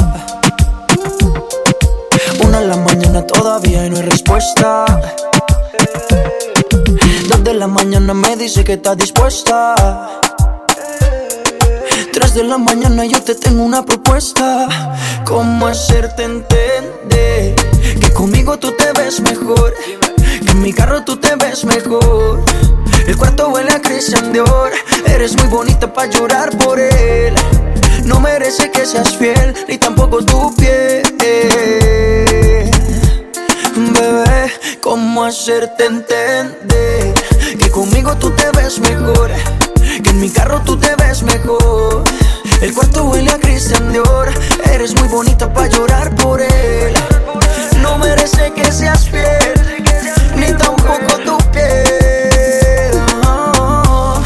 Una 2.44 2.60
de 2.60 2.66
la 2.66 2.76
mañana 2.76 3.26
todavía 3.26 3.86
y 3.86 3.90
no 3.90 3.96
hay 3.96 4.02
respuesta. 4.02 4.84
De 7.44 7.54
la 7.54 7.66
mañana 7.66 8.12
me 8.12 8.36
dice 8.36 8.64
que 8.64 8.74
está 8.74 8.94
dispuesta. 8.94 9.74
Tres 12.12 12.34
de 12.34 12.44
la 12.44 12.58
mañana 12.58 13.06
yo 13.06 13.22
te 13.22 13.34
tengo 13.34 13.62
una 13.62 13.84
propuesta. 13.84 14.68
¿Cómo 15.24 15.66
hacerte 15.66 16.24
entender 16.24 17.54
que 18.00 18.12
conmigo 18.12 18.58
tú 18.58 18.72
te 18.72 18.92
ves 18.92 19.20
mejor? 19.20 19.74
Que 20.44 20.50
en 20.50 20.62
mi 20.62 20.72
carro 20.72 21.02
tú 21.02 21.16
te 21.16 21.34
ves 21.36 21.64
mejor. 21.64 22.44
El 23.06 23.16
cuarto 23.16 23.48
huele 23.48 23.72
a 23.72 23.80
Christian 23.80 24.32
Dior. 24.32 24.72
Eres 25.06 25.34
muy 25.36 25.46
bonita 25.48 25.92
para 25.92 26.10
llorar 26.10 26.56
por 26.58 26.78
él. 26.78 27.34
No 28.04 28.20
merece 28.20 28.70
que 28.70 28.84
seas 28.84 29.16
fiel, 29.16 29.54
ni 29.66 29.78
tampoco 29.78 30.22
tu 30.22 30.54
piel. 30.56 31.02
Bebé, 33.76 34.29
¿cómo 34.80 35.24
hacerte 35.24 35.86
entender 35.86 37.14
que 37.58 37.70
conmigo 37.70 38.16
tú 38.16 38.30
te 38.30 38.50
ves 38.52 38.78
mejor? 38.78 39.30
Que 40.02 40.10
en 40.10 40.20
mi 40.20 40.30
carro 40.30 40.60
tú 40.64 40.76
te 40.76 40.94
ves 40.96 41.22
mejor. 41.22 42.04
El 42.60 42.74
cuarto 42.74 43.04
huele 43.04 43.30
a 43.30 43.38
Christian 43.38 43.92
Dior. 43.92 44.32
Eres 44.72 44.94
muy 44.94 45.08
bonita 45.08 45.52
para 45.52 45.68
llorar 45.68 46.14
por 46.16 46.40
él. 46.40 46.94
No 47.82 47.98
merece 47.98 48.52
que 48.52 48.70
seas 48.72 49.08
fiel, 49.08 49.82
ni 50.36 50.52
tampoco 50.54 51.18
tu 51.24 51.38
piel. 51.50 53.00
No 53.22 54.22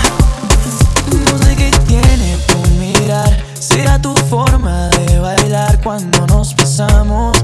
sé 1.44 1.56
qué 1.56 1.70
tiene 1.86 2.38
tu 2.46 2.58
mirar. 2.78 3.44
Será 3.58 3.98
tu 4.00 4.14
forma 4.28 4.88
de 4.90 5.18
bailar 5.18 5.80
cuando 5.82 6.26
nos 6.26 6.54
besamos. 6.54 7.43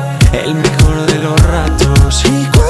El 0.33 0.55
mejor 0.55 1.05
de 1.07 1.19
los 1.19 1.41
ratos. 1.43 2.23
Y 2.25 2.60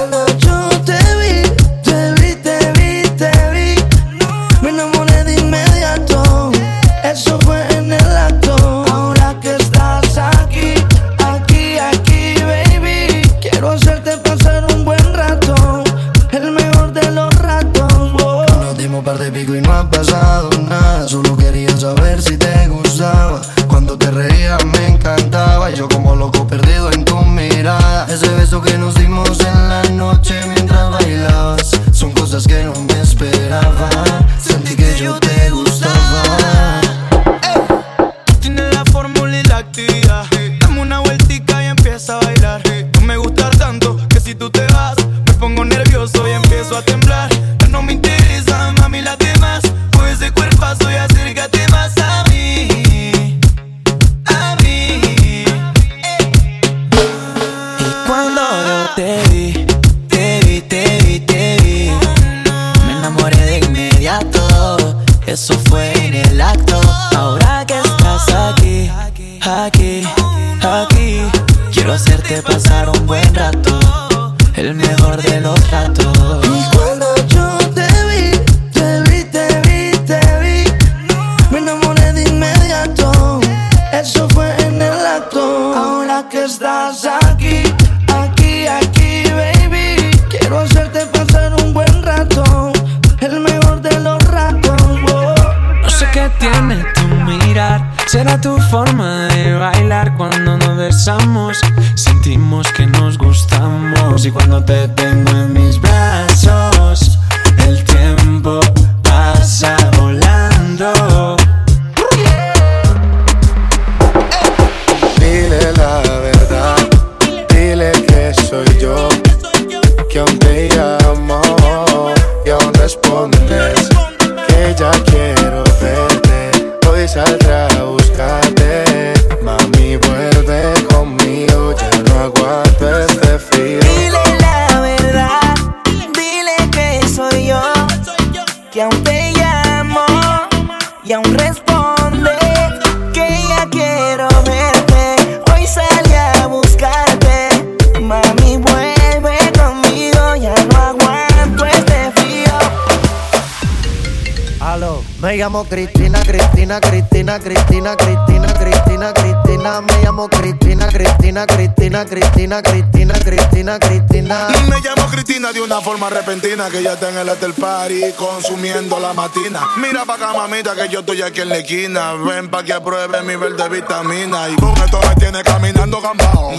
llamo 155.52 155.66
Cristina, 155.66 156.22
Cristina, 156.22 156.80
Cristina, 156.80 157.38
Cristina, 157.38 157.96
Cristina, 157.98 158.54
Cristina, 158.54 159.12
Cristina, 159.12 159.82
me 159.82 160.02
llamo 160.02 160.30
Cristina, 160.30 160.88
Cristina, 160.88 161.46
Cristina, 161.46 162.06
Cristina, 162.06 162.62
Cristina, 162.62 163.14
Cristina, 163.16 163.78
Cristina. 163.78 164.48
Me 164.70 164.80
llamo 164.80 165.08
Cristina 165.12 165.52
de 165.52 165.60
una 165.60 165.82
forma 165.82 166.10
repentina 166.10 166.70
que 166.70 166.82
ya 166.82 166.94
está 166.94 167.10
en 167.10 167.18
el 167.18 167.28
hotel 167.28 167.54
party 167.54 168.14
consumiendo 168.18 168.98
la 169.02 169.12
matina. 169.12 169.68
Mira 169.76 170.06
pa' 170.06 170.16
acá, 170.16 170.32
mamita, 170.32 170.74
que 170.74 170.88
yo 170.88 171.02
estoy 171.02 171.22
aquí 171.22 171.42
en 171.42 171.50
la 171.50 171.58
esquina. 171.58 172.14
Ven 172.14 172.50
pa' 172.50 172.64
que 172.64 172.72
apruebe 172.72 173.22
mi 173.24 173.36
verde 173.36 173.68
vitamina. 173.68 174.48
Y 174.48 174.56
con 174.56 174.72
esto 174.78 175.02
me 175.06 175.16
tiene 175.18 175.44
caminando 175.44 176.00
gambao. 176.00 176.54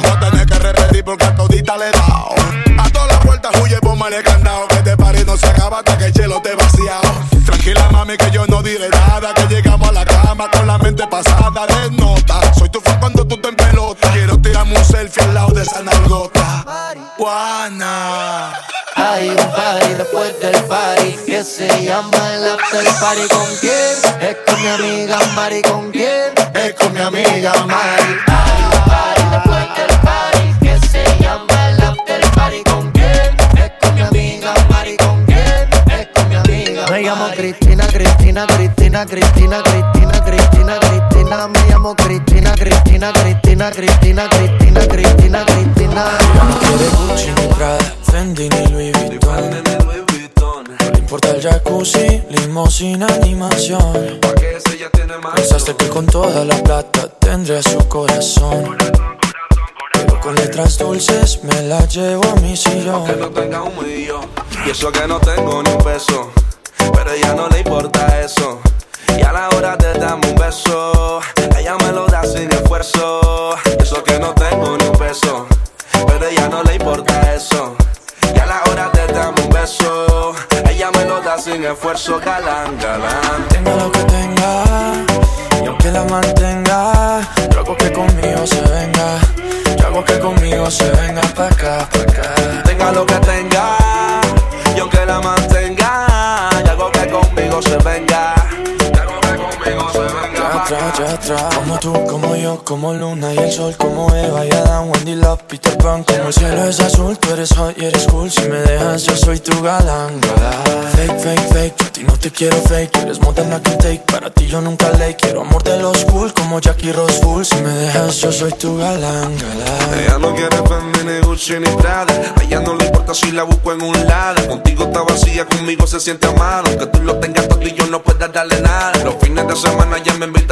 Repetir 0.62 1.04
porque 1.04 1.24
a 1.24 1.34
todita 1.34 1.76
le 1.76 1.88
he. 1.88 1.92
A 2.78 2.90
todas 2.90 3.08
las 3.08 3.24
vueltas 3.24 3.52
huye, 3.60 3.78
póngale 3.80 4.22
candado. 4.22 4.68
Que 4.68 4.76
este 4.76 4.96
party 4.96 5.24
no 5.24 5.36
se 5.36 5.46
acaba 5.46 5.78
hasta 5.78 5.98
que 5.98 6.06
el 6.06 6.12
chelo 6.12 6.40
te 6.42 6.54
vaciado. 6.54 7.02
Tranquila, 7.44 7.88
mami, 7.90 8.16
que 8.16 8.30
yo 8.30 8.46
no 8.46 8.62
diré 8.62 8.88
nada. 8.88 9.34
Que 9.34 9.46
llegamos 9.46 9.88
a 9.88 9.92
la 9.92 10.04
cama 10.04 10.50
con 10.50 10.66
la 10.66 10.78
mente 10.78 11.06
pasada 11.06 11.66
de 11.66 11.90
nota. 11.92 12.54
Soy 12.54 12.68
tu 12.68 12.80
fan 12.80 12.98
cuando 13.00 13.26
tú 13.26 13.36
te 13.38 13.48
en 13.48 13.56
pelota. 13.56 14.10
Quiero 14.12 14.38
tirarme 14.38 14.76
un 14.76 14.84
selfie 14.84 15.22
al 15.24 15.34
lado 15.34 15.50
de 15.52 15.62
esa 15.62 15.82
nalgota. 15.82 16.64
Juana. 17.18 18.52
Hay 18.94 19.30
un 19.30 19.36
party 19.36 19.94
después 19.94 20.40
del 20.40 20.64
party 20.64 21.16
que 21.26 21.42
se 21.44 21.84
llama 21.84 22.34
el 22.34 22.48
after 22.48 22.84
party. 23.00 23.28
¿Con 23.28 23.56
quién? 23.60 24.20
Es 24.20 24.36
con 24.46 24.60
mi 24.60 24.68
amiga 24.68 25.18
Mari. 25.34 25.62
¿Con 25.62 25.90
quién? 25.90 26.32
Es 26.54 26.74
con 26.74 26.92
mi 26.92 27.00
amiga 27.00 27.52
Mari. 27.66 28.31
Llamo 37.14 37.28
Cristina, 37.34 37.86
Cristina, 37.86 38.46
Cristina, 38.46 39.04
Cristina, 39.04 39.62
Cristina, 39.62 40.22
Cristina, 40.22 40.78
Cristina. 40.78 41.48
Me 41.48 41.58
llamo 41.68 41.94
Cristina, 41.94 42.52
Cristina, 42.52 43.12
Cristina, 43.12 43.70
Cristina, 43.70 44.28
Cristina, 44.28 44.86
Cristina, 44.86 45.44
Cristina. 45.44 46.04
quiere 46.58 46.88
Gucci 46.88 47.32
ni 47.32 47.54
Prada, 47.54 47.94
Fendi 48.02 48.48
ni 48.48 48.70
Louis 48.70 48.92
Vuitton. 49.08 50.64
No 50.64 50.90
le 50.92 50.98
importa 50.98 51.30
el 51.30 51.42
jacuzzi, 51.42 52.22
limosina, 52.30 53.06
animación. 53.06 54.20
Pensaste 55.34 55.76
que 55.76 55.88
con 55.88 56.06
toda 56.06 56.44
la 56.44 56.56
plata 56.62 57.08
tendría 57.18 57.62
su 57.62 57.78
corazón. 57.88 58.76
Pero 59.92 60.20
con 60.20 60.34
letras 60.34 60.78
dulces 60.78 61.44
me 61.44 61.62
la 61.62 61.84
llevo 61.86 62.22
a 62.24 62.40
mi 62.40 62.56
sillón. 62.56 63.04
Que 63.04 63.16
no 63.16 63.28
tenga 63.30 63.62
un 63.62 63.76
millón 63.76 64.26
Y 64.66 64.70
eso 64.70 64.90
que 64.90 65.06
no 65.06 65.20
tengo 65.20 65.62
ni 65.62 65.70
un 65.70 65.78
peso 65.78 66.32
Pero 66.94 67.10
a 67.10 67.14
ella 67.14 67.34
no 67.34 67.48
le 67.48 67.60
importa 67.60 68.20
eso. 68.20 68.60
Y 69.16 69.22
a 69.22 69.32
la 69.32 69.48
hora 69.50 69.76
de 69.76 69.92
darme 69.94 70.28
un 70.28 70.34
beso. 70.36 71.20
Ella 71.58 71.76
me 71.84 71.92
lo 71.92 72.06
da 72.06 72.22
sin 72.24 72.50
esfuerzo. 72.50 73.56
Eso 73.78 74.02
que 74.04 74.18
no 74.18 74.34
tengo 74.34 74.76
ni 74.78 74.86
un 74.86 74.96
peso 74.96 75.46
Pero 76.06 76.26
a 76.26 76.28
ella 76.28 76.48
no 76.48 76.62
le 76.62 76.74
importa 76.74 77.34
eso. 77.34 77.76
Y 78.34 78.38
a 78.38 78.46
la 78.46 78.62
hora 78.70 78.88
de 78.90 79.12
darme 79.12 79.42
un 79.42 79.50
beso. 79.50 80.34
Ella 80.68 80.90
me 80.90 81.04
lo 81.04 81.20
da 81.20 81.38
sin 81.38 81.64
esfuerzo 81.64 82.18
Galán, 82.18 82.78
galán. 82.78 83.48
Tenga 83.48 83.74
lo 83.76 83.92
que 83.92 83.98
tenga, 84.04 84.64
y 85.62 85.66
aunque 85.66 85.90
la 85.90 86.04
mantenga, 86.04 87.20
yo 87.50 87.60
hago 87.60 87.76
que 87.76 87.92
conmigo 87.92 88.46
se 88.46 88.60
venga. 88.62 89.18
Yo 89.78 89.86
hago 89.86 90.04
que 90.04 90.18
conmigo 90.18 90.70
se 90.70 90.90
venga 90.90 91.22
pa' 91.36 91.48
acá, 91.48 91.88
pa' 91.92 92.00
acá. 92.00 92.34
Tenga 92.64 92.92
lo 92.92 93.04
que 93.06 93.14
tenga 93.14 93.76
Y 94.76 94.80
aunque 94.80 95.04
la 95.04 95.20
mantenga 95.20 96.11
conmigo 97.52 97.60
se 97.60 97.76
venga 97.84 98.51
ya 100.68 101.12
atrás. 101.14 101.54
Como 101.54 101.78
tú, 101.78 101.92
como 102.06 102.36
yo, 102.36 102.62
como 102.64 102.94
Luna 102.94 103.34
y 103.34 103.38
el 103.38 103.52
sol, 103.52 103.74
como 103.76 104.14
Eva 104.14 104.46
y 104.46 104.50
Adán, 104.50 104.90
Wendy 104.90 105.14
Love, 105.14 105.42
Peter 105.48 105.76
Pan. 105.78 106.04
Como 106.04 106.28
el 106.28 106.32
cielo 106.32 106.64
es 106.64 106.80
azul, 106.80 107.18
tú 107.18 107.32
eres 107.32 107.52
hot 107.54 107.76
y 107.78 107.84
eres 107.84 108.06
cool. 108.08 108.30
Si 108.30 108.42
me 108.42 108.58
dejas, 108.58 109.04
yo 109.04 109.16
soy 109.16 109.40
tu 109.40 109.62
galán. 109.62 110.20
Fake, 110.94 111.18
fake, 111.18 111.52
fake, 111.52 111.74
yo 111.78 111.86
a 111.86 111.90
ti 111.90 112.04
no 112.04 112.16
te 112.18 112.30
quiero 112.30 112.56
fake. 112.56 112.96
Eres 112.96 113.20
more 113.20 113.34
can 113.34 113.78
take, 113.78 114.02
para 114.06 114.30
ti 114.30 114.46
yo 114.46 114.60
nunca 114.60 114.90
ley. 114.92 115.14
Quiero 115.14 115.42
amor 115.42 115.62
de 115.62 115.78
los 115.78 116.04
cool, 116.06 116.32
como 116.32 116.60
Jackie 116.60 116.92
Rose 116.92 117.20
Full. 117.20 117.44
Si 117.44 117.56
me 117.56 117.70
dejas, 117.70 118.16
yo 118.16 118.32
soy 118.32 118.52
tu 118.52 118.78
galán, 118.78 119.36
galán. 119.38 119.98
Ella 119.98 120.18
no 120.18 120.34
quiere 120.34 120.56
Fendi 120.56 121.04
ni 121.04 121.20
Gucci 121.20 121.58
ni 121.58 121.68
Prada 121.76 122.12
A 122.36 122.42
ella 122.42 122.60
no 122.60 122.74
le 122.74 122.86
importa 122.86 123.14
si 123.14 123.30
la 123.32 123.42
busco 123.42 123.72
en 123.72 123.82
un 123.82 124.06
lado 124.06 124.46
Contigo 124.48 124.84
está 124.84 125.02
vacía, 125.02 125.44
conmigo 125.46 125.86
se 125.86 126.00
siente 126.00 126.26
amado 126.28 126.64
Aunque 126.68 126.86
tú 126.86 127.02
lo 127.02 127.16
tengas 127.16 127.48
todo 127.48 127.62
y 127.62 127.72
yo 127.72 127.86
no 127.86 128.02
pueda 128.02 128.28
darle 128.28 128.60
nada 128.60 128.92
Los 129.04 129.16
fines 129.16 129.46
de 129.46 129.56
semana 129.56 129.98
ya 129.98 130.14
me 130.14 130.26
invita 130.26 130.51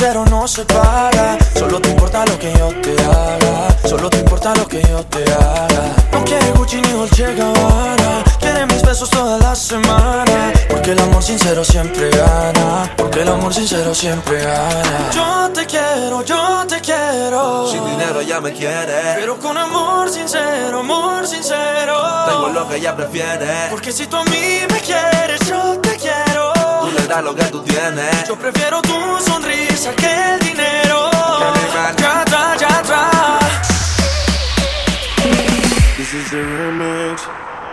sincero 0.00 0.24
no 0.30 0.48
se 0.48 0.64
paga 0.64 1.36
Solo 1.54 1.78
te 1.78 1.90
importa 1.90 2.24
lo 2.24 2.38
que 2.38 2.50
yo 2.54 2.68
te 2.80 2.94
haga. 3.04 3.76
Solo 3.86 4.08
te 4.08 4.18
importa 4.18 4.54
lo 4.54 4.66
que 4.66 4.80
yo 4.80 5.04
te 5.04 5.22
haga. 5.30 5.94
No 6.10 6.24
quiere 6.24 6.52
Gucci 6.52 6.80
ni 6.80 6.90
Dolce 6.92 7.34
Gabbana 7.34 8.24
Quiere 8.38 8.64
mis 8.64 8.80
besos 8.80 9.10
toda 9.10 9.36
la 9.36 9.54
semana. 9.54 10.52
Porque 10.70 10.92
el 10.92 11.00
amor 11.00 11.22
sincero 11.22 11.62
siempre 11.62 12.08
gana. 12.08 12.90
Porque 12.96 13.20
el 13.20 13.28
amor 13.28 13.52
sincero 13.52 13.94
siempre 13.94 14.42
gana. 14.42 15.10
Yo 15.12 15.50
te 15.52 15.66
quiero, 15.66 16.24
yo 16.24 16.64
te 16.66 16.80
quiero. 16.80 17.70
Sin 17.70 17.84
dinero 17.84 18.22
ya 18.22 18.40
me 18.40 18.54
quiere. 18.54 19.16
Pero 19.16 19.38
con 19.38 19.58
amor 19.58 20.08
sincero, 20.08 20.80
amor 20.80 21.26
sincero. 21.26 21.96
Tengo 22.26 22.48
lo 22.48 22.66
que 22.66 22.76
ella 22.76 22.96
prefiere. 22.96 23.68
Porque 23.68 23.92
si 23.92 24.06
tú 24.06 24.16
a 24.16 24.24
mí 24.24 24.60
me 24.72 24.80
quieres, 24.80 25.40
yo 25.46 25.78
te 25.78 25.96
quiero 25.96 26.29
Tú 26.90 26.96
le 26.98 27.06
das 27.06 27.22
lo 27.22 27.34
que 27.34 27.44
tú 27.44 27.62
tienes. 27.62 28.26
Yo 28.26 28.36
prefiero 28.36 28.82
tu 28.82 29.20
sonrisa 29.20 29.94
que 29.94 30.34
el 30.34 30.40
dinero. 30.40 31.10
Ya 31.98 32.20
atrás, 32.20 32.60
ya 32.60 32.78
atrás 32.78 33.40
This 35.96 36.14
is 36.14 36.30
the 36.30 36.42
remix. 36.42 37.49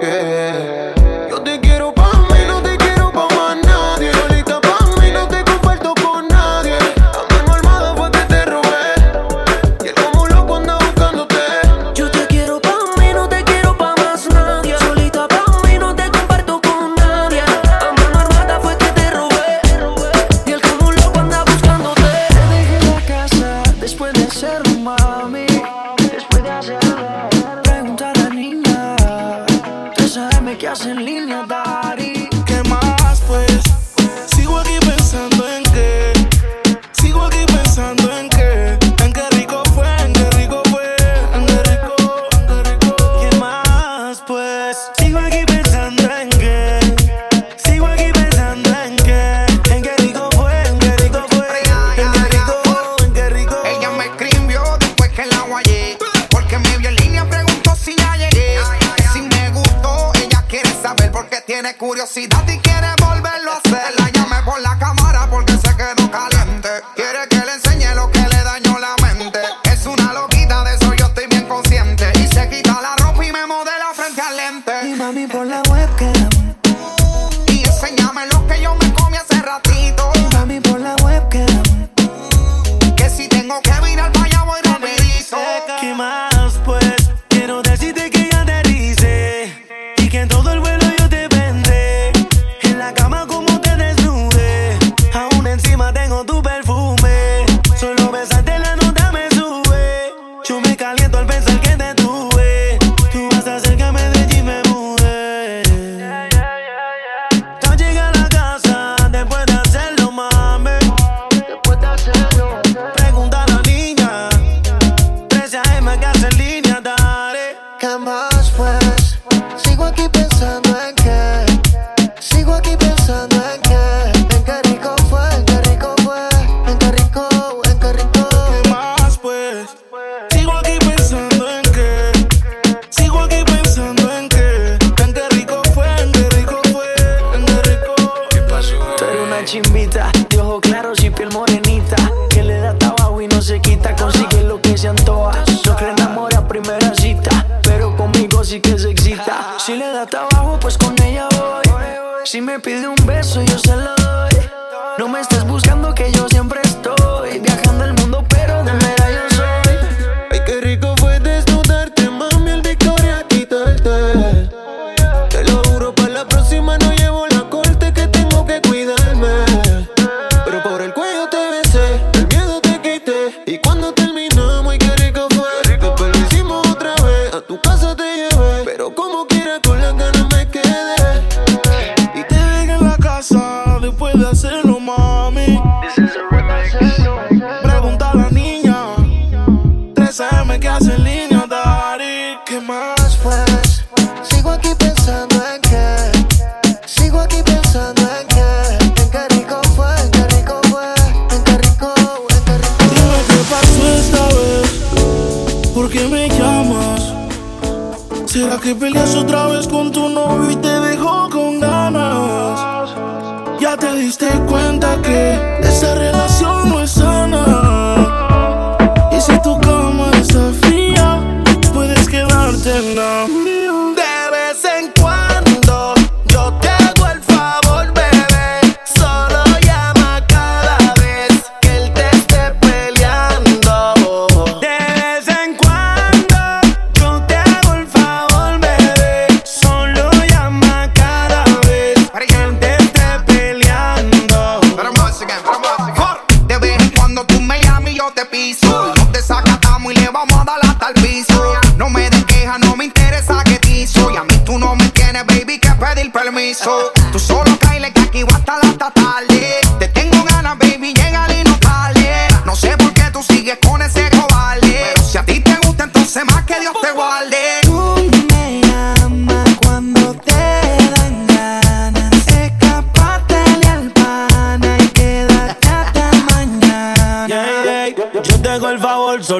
que 0.00 0.99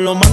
hablo 0.01 0.15
más 0.15 0.30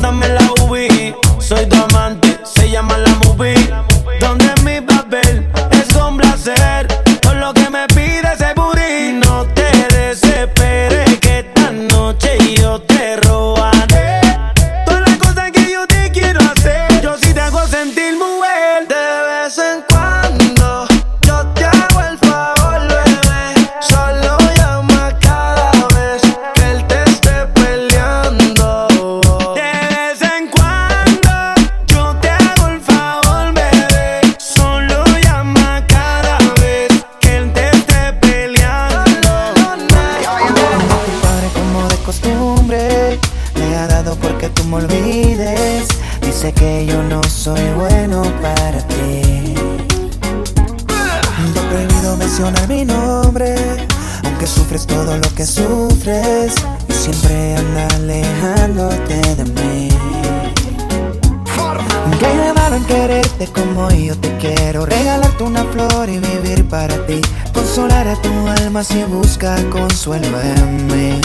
Prepara 67.97 68.21
tu 68.21 68.47
alma 68.61 68.83
si 68.83 69.03
busca 69.05 69.55
consuelo 69.71 70.39
en 70.39 70.85
mí. 70.85 71.19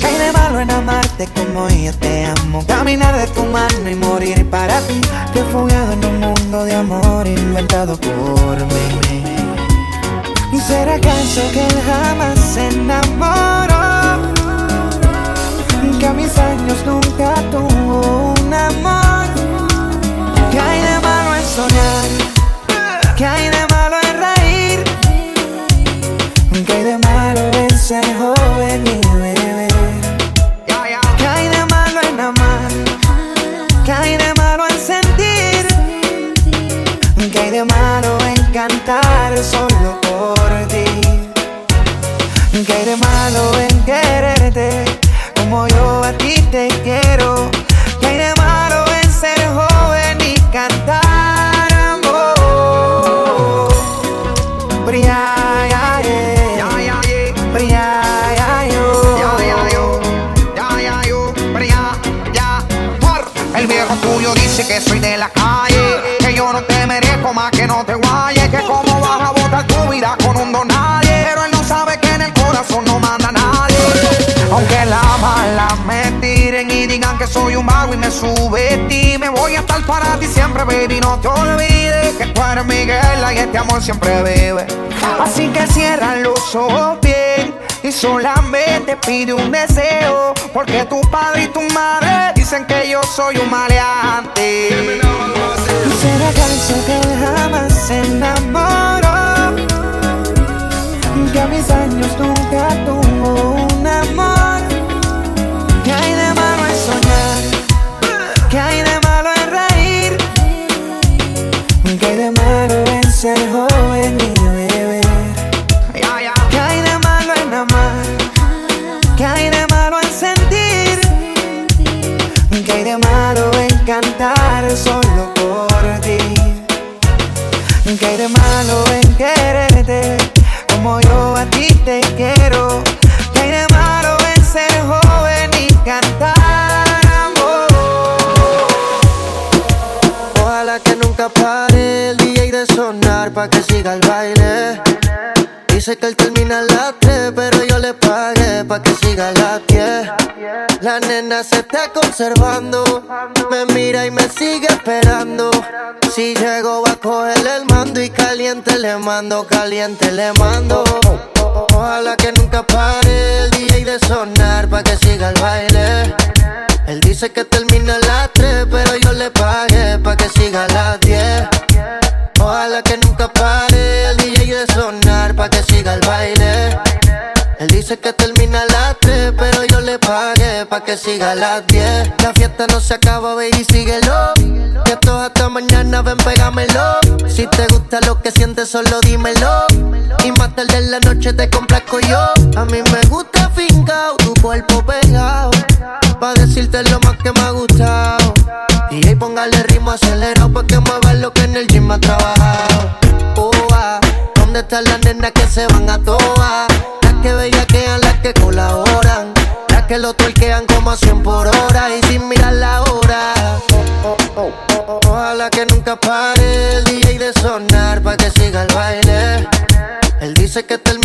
¿Qué 0.00 0.18
de 0.18 0.30
malo 0.30 0.60
en 0.60 0.70
amarte 0.70 1.28
como 1.34 1.68
yo 1.68 1.92
te 1.94 2.26
amo? 2.26 2.64
Caminar 2.64 3.16
de 3.18 3.26
tu 3.26 3.42
mano 3.46 3.90
y 3.90 3.96
morir 3.96 4.48
para 4.48 4.78
ti. 4.82 5.00
Refugiado 5.34 5.94
en 5.94 6.04
un 6.04 6.20
mundo 6.20 6.64
de 6.64 6.76
amor 6.76 7.26
inventado 7.26 7.98
por 7.98 8.56
mí. 8.66 9.24
¿Será 10.64 10.94
acaso 10.94 11.40
que 11.52 11.66
él 11.66 11.82
jamás 11.88 12.38
se 12.38 12.68
enamoró? 12.68 14.30
Que 15.98 16.06
a 16.06 16.12
mis 16.12 16.38
años 16.38 16.78
nunca 16.86 17.34
tuvo 17.50 18.34
un 18.40 18.54
amor. 18.54 19.26
¿Qué 20.52 20.60
hay 20.60 20.80
de 20.82 21.00
malo 21.00 21.34
en 21.34 21.46
soñar? 21.56 23.16
¿Qué 23.16 23.26
hay 23.26 23.48
de 23.48 23.69
cantar 39.40 39.44
solo 39.44 39.69
vago 78.22 78.56
y 78.90 79.18
me 79.18 79.28
voy 79.28 79.56
a 79.56 79.60
estar 79.60 79.84
para 79.86 80.18
ti 80.18 80.26
siempre, 80.26 80.64
baby, 80.64 81.00
no 81.00 81.18
te 81.18 81.28
olvides 81.28 82.14
que 82.18 82.26
tú 82.26 82.42
eres 82.42 82.64
mi 82.66 82.84
guerra 82.84 83.32
y 83.32 83.38
este 83.38 83.58
amor 83.58 83.82
siempre 83.82 84.22
vive. 84.22 84.66
Así 85.20 85.48
que 85.48 85.66
cierra 85.68 86.16
los 86.16 86.54
ojos 86.54 86.98
bien 87.00 87.54
y 87.82 87.92
solamente 87.92 88.96
pide 88.96 89.32
un 89.32 89.50
deseo, 89.50 90.34
porque 90.52 90.84
tu 90.84 91.00
padre 91.10 91.44
y 91.44 91.48
tu 91.48 91.62
madre 91.72 92.32
dicen 92.34 92.66
que 92.66 92.88
yo 92.88 93.02
soy 93.02 93.38
un 93.38 93.50
maleante. 93.50 95.00
¿Será 96.00 96.30
que 96.32 96.96
él 96.96 97.24
jamás 97.24 97.72
se 97.72 97.98
enamoró? 97.98 99.10
Que 101.32 101.40
a 101.40 101.46
mis 101.46 101.70
años 101.70 102.08
nunca 102.18 102.68
tuvo 102.84 103.69
malo 113.22 113.34
en 113.34 113.69
Se 151.42 151.60
está 151.60 151.90
conservando, 151.90 152.84
me 153.50 153.64
mira 153.72 154.04
y 154.04 154.10
me 154.10 154.28
sigue 154.28 154.66
esperando. 154.66 155.50
Si 156.14 156.34
llego 156.34 156.82
va 156.82 156.92
a 156.92 156.96
cogerle 156.96 157.56
el 157.56 157.64
mando 157.64 158.02
y 158.02 158.10
caliente 158.10 158.78
le 158.78 158.98
mando, 158.98 159.46
caliente 159.46 160.12
le 160.12 160.34
mando. 160.34 160.84
Ojalá 161.72 162.14
que 162.16 162.30
nunca 162.32 162.62
pare 162.62 163.44
el 163.44 163.50
DJ 163.52 163.84
de 163.86 163.98
sonar 164.00 164.68
pa' 164.68 164.82
que 164.82 164.98
siga 164.98 165.30
el 165.30 165.40
baile. 165.40 166.14
Él 166.86 167.00
dice 167.00 167.32
que 167.32 167.44
termina 167.46 167.98
las 168.00 168.30
3, 168.34 168.66
pero 168.70 168.96
yo 168.96 169.12
le 169.14 169.30
pagué 169.30 169.98
pa' 169.98 170.16
que 170.16 170.28
siga 170.28 170.68
las 170.68 171.00
10. 171.00 171.48
Ojalá 172.38 172.82
que 172.82 172.98
nunca 172.98 173.32
pare 173.32 174.10
el 174.10 174.16
DJ 174.18 174.54
de 174.56 174.66
sonar 174.74 175.34
pa' 175.34 175.48
que 175.48 175.62
siga 175.62 175.94
el 175.94 176.00
baile. 176.00 176.78
Él 177.60 177.68
dice 177.68 177.98
que 177.98 178.12
termina 178.12 178.62
a 178.62 178.66
pa' 180.66 180.82
que 180.82 180.96
siga 180.96 181.32
a 181.32 181.34
las 181.34 181.66
10. 181.66 182.12
La 182.22 182.32
fiesta 182.32 182.66
no 182.68 182.80
se 182.80 182.94
acaba, 182.94 183.34
baby, 183.34 183.64
síguelo. 183.64 184.32
Que 184.84 184.92
esto 184.92 185.20
es 185.20 185.26
hasta 185.26 185.48
mañana, 185.48 186.02
ven, 186.02 186.16
pégamelo. 186.18 186.98
Si 187.28 187.46
te 187.46 187.66
gusta 187.68 188.00
lo 188.06 188.20
que 188.20 188.30
sientes, 188.30 188.68
solo 188.68 189.00
dímelo. 189.00 189.66
Y 190.24 190.32
más 190.32 190.54
tarde 190.54 190.78
en 190.78 190.90
la 190.90 191.00
noche 191.00 191.32
te 191.32 191.48
complazco 191.48 192.00
yo. 192.00 192.32
A 192.56 192.64
mí 192.64 192.78
me 192.92 193.08
gusta 193.08 193.50
fincao, 193.50 194.16
tu 194.16 194.34
cuerpo 194.40 194.84
pegado. 194.84 195.50
Pa' 196.18 196.34
decirte 196.34 196.82
lo 196.84 197.00
más 197.00 197.16
que 197.18 197.32
me 197.32 197.40
ha 197.40 197.50
gustado. 197.50 198.34
Y 198.90 199.06
ahí 199.06 199.14
póngale 199.14 199.62
ritmo 199.64 199.92
acelerado 199.92 200.52
pa' 200.52 200.64
que 200.64 200.78
mueva 200.78 201.14
lo 201.14 201.32
que 201.32 201.42
en 201.44 201.56
el 201.56 201.66
gym 201.68 201.90
ha 201.90 201.98
trabajado. 201.98 202.98
Oh, 203.36 203.50
¿Dónde 204.34 204.60
están 204.60 204.84
las 204.84 205.00
nenas 205.04 205.32
que 205.32 205.46
se 205.46 205.66
van 205.68 205.88
a 205.88 205.98
toa? 205.98 206.66
Las 207.02 207.14
que 207.22 207.32
bellaquean, 207.32 208.00
las 208.00 208.18
que 208.18 208.34
colaboran. 208.34 209.39
Que 209.90 209.98
lo 209.98 210.14
tuerquean 210.14 210.66
como 210.66 210.92
a 210.92 210.96
100 210.96 211.20
por 211.24 211.48
hora 211.48 211.88
y 211.96 212.00
sin 212.06 212.28
mirar 212.28 212.52
la 212.52 212.80
hora. 212.82 213.34
Ojalá 215.02 215.50
que 215.50 215.66
nunca 215.66 215.96
pare 215.96 216.76
el 216.76 216.84
DJ 216.84 217.18
de 217.18 217.32
sonar 217.32 218.00
pa' 218.00 218.16
que 218.16 218.30
siga 218.30 218.62
el 218.62 218.72
baile. 218.72 219.48
Él 220.20 220.34
dice 220.34 220.64
que 220.64 220.78
termina 220.78 220.99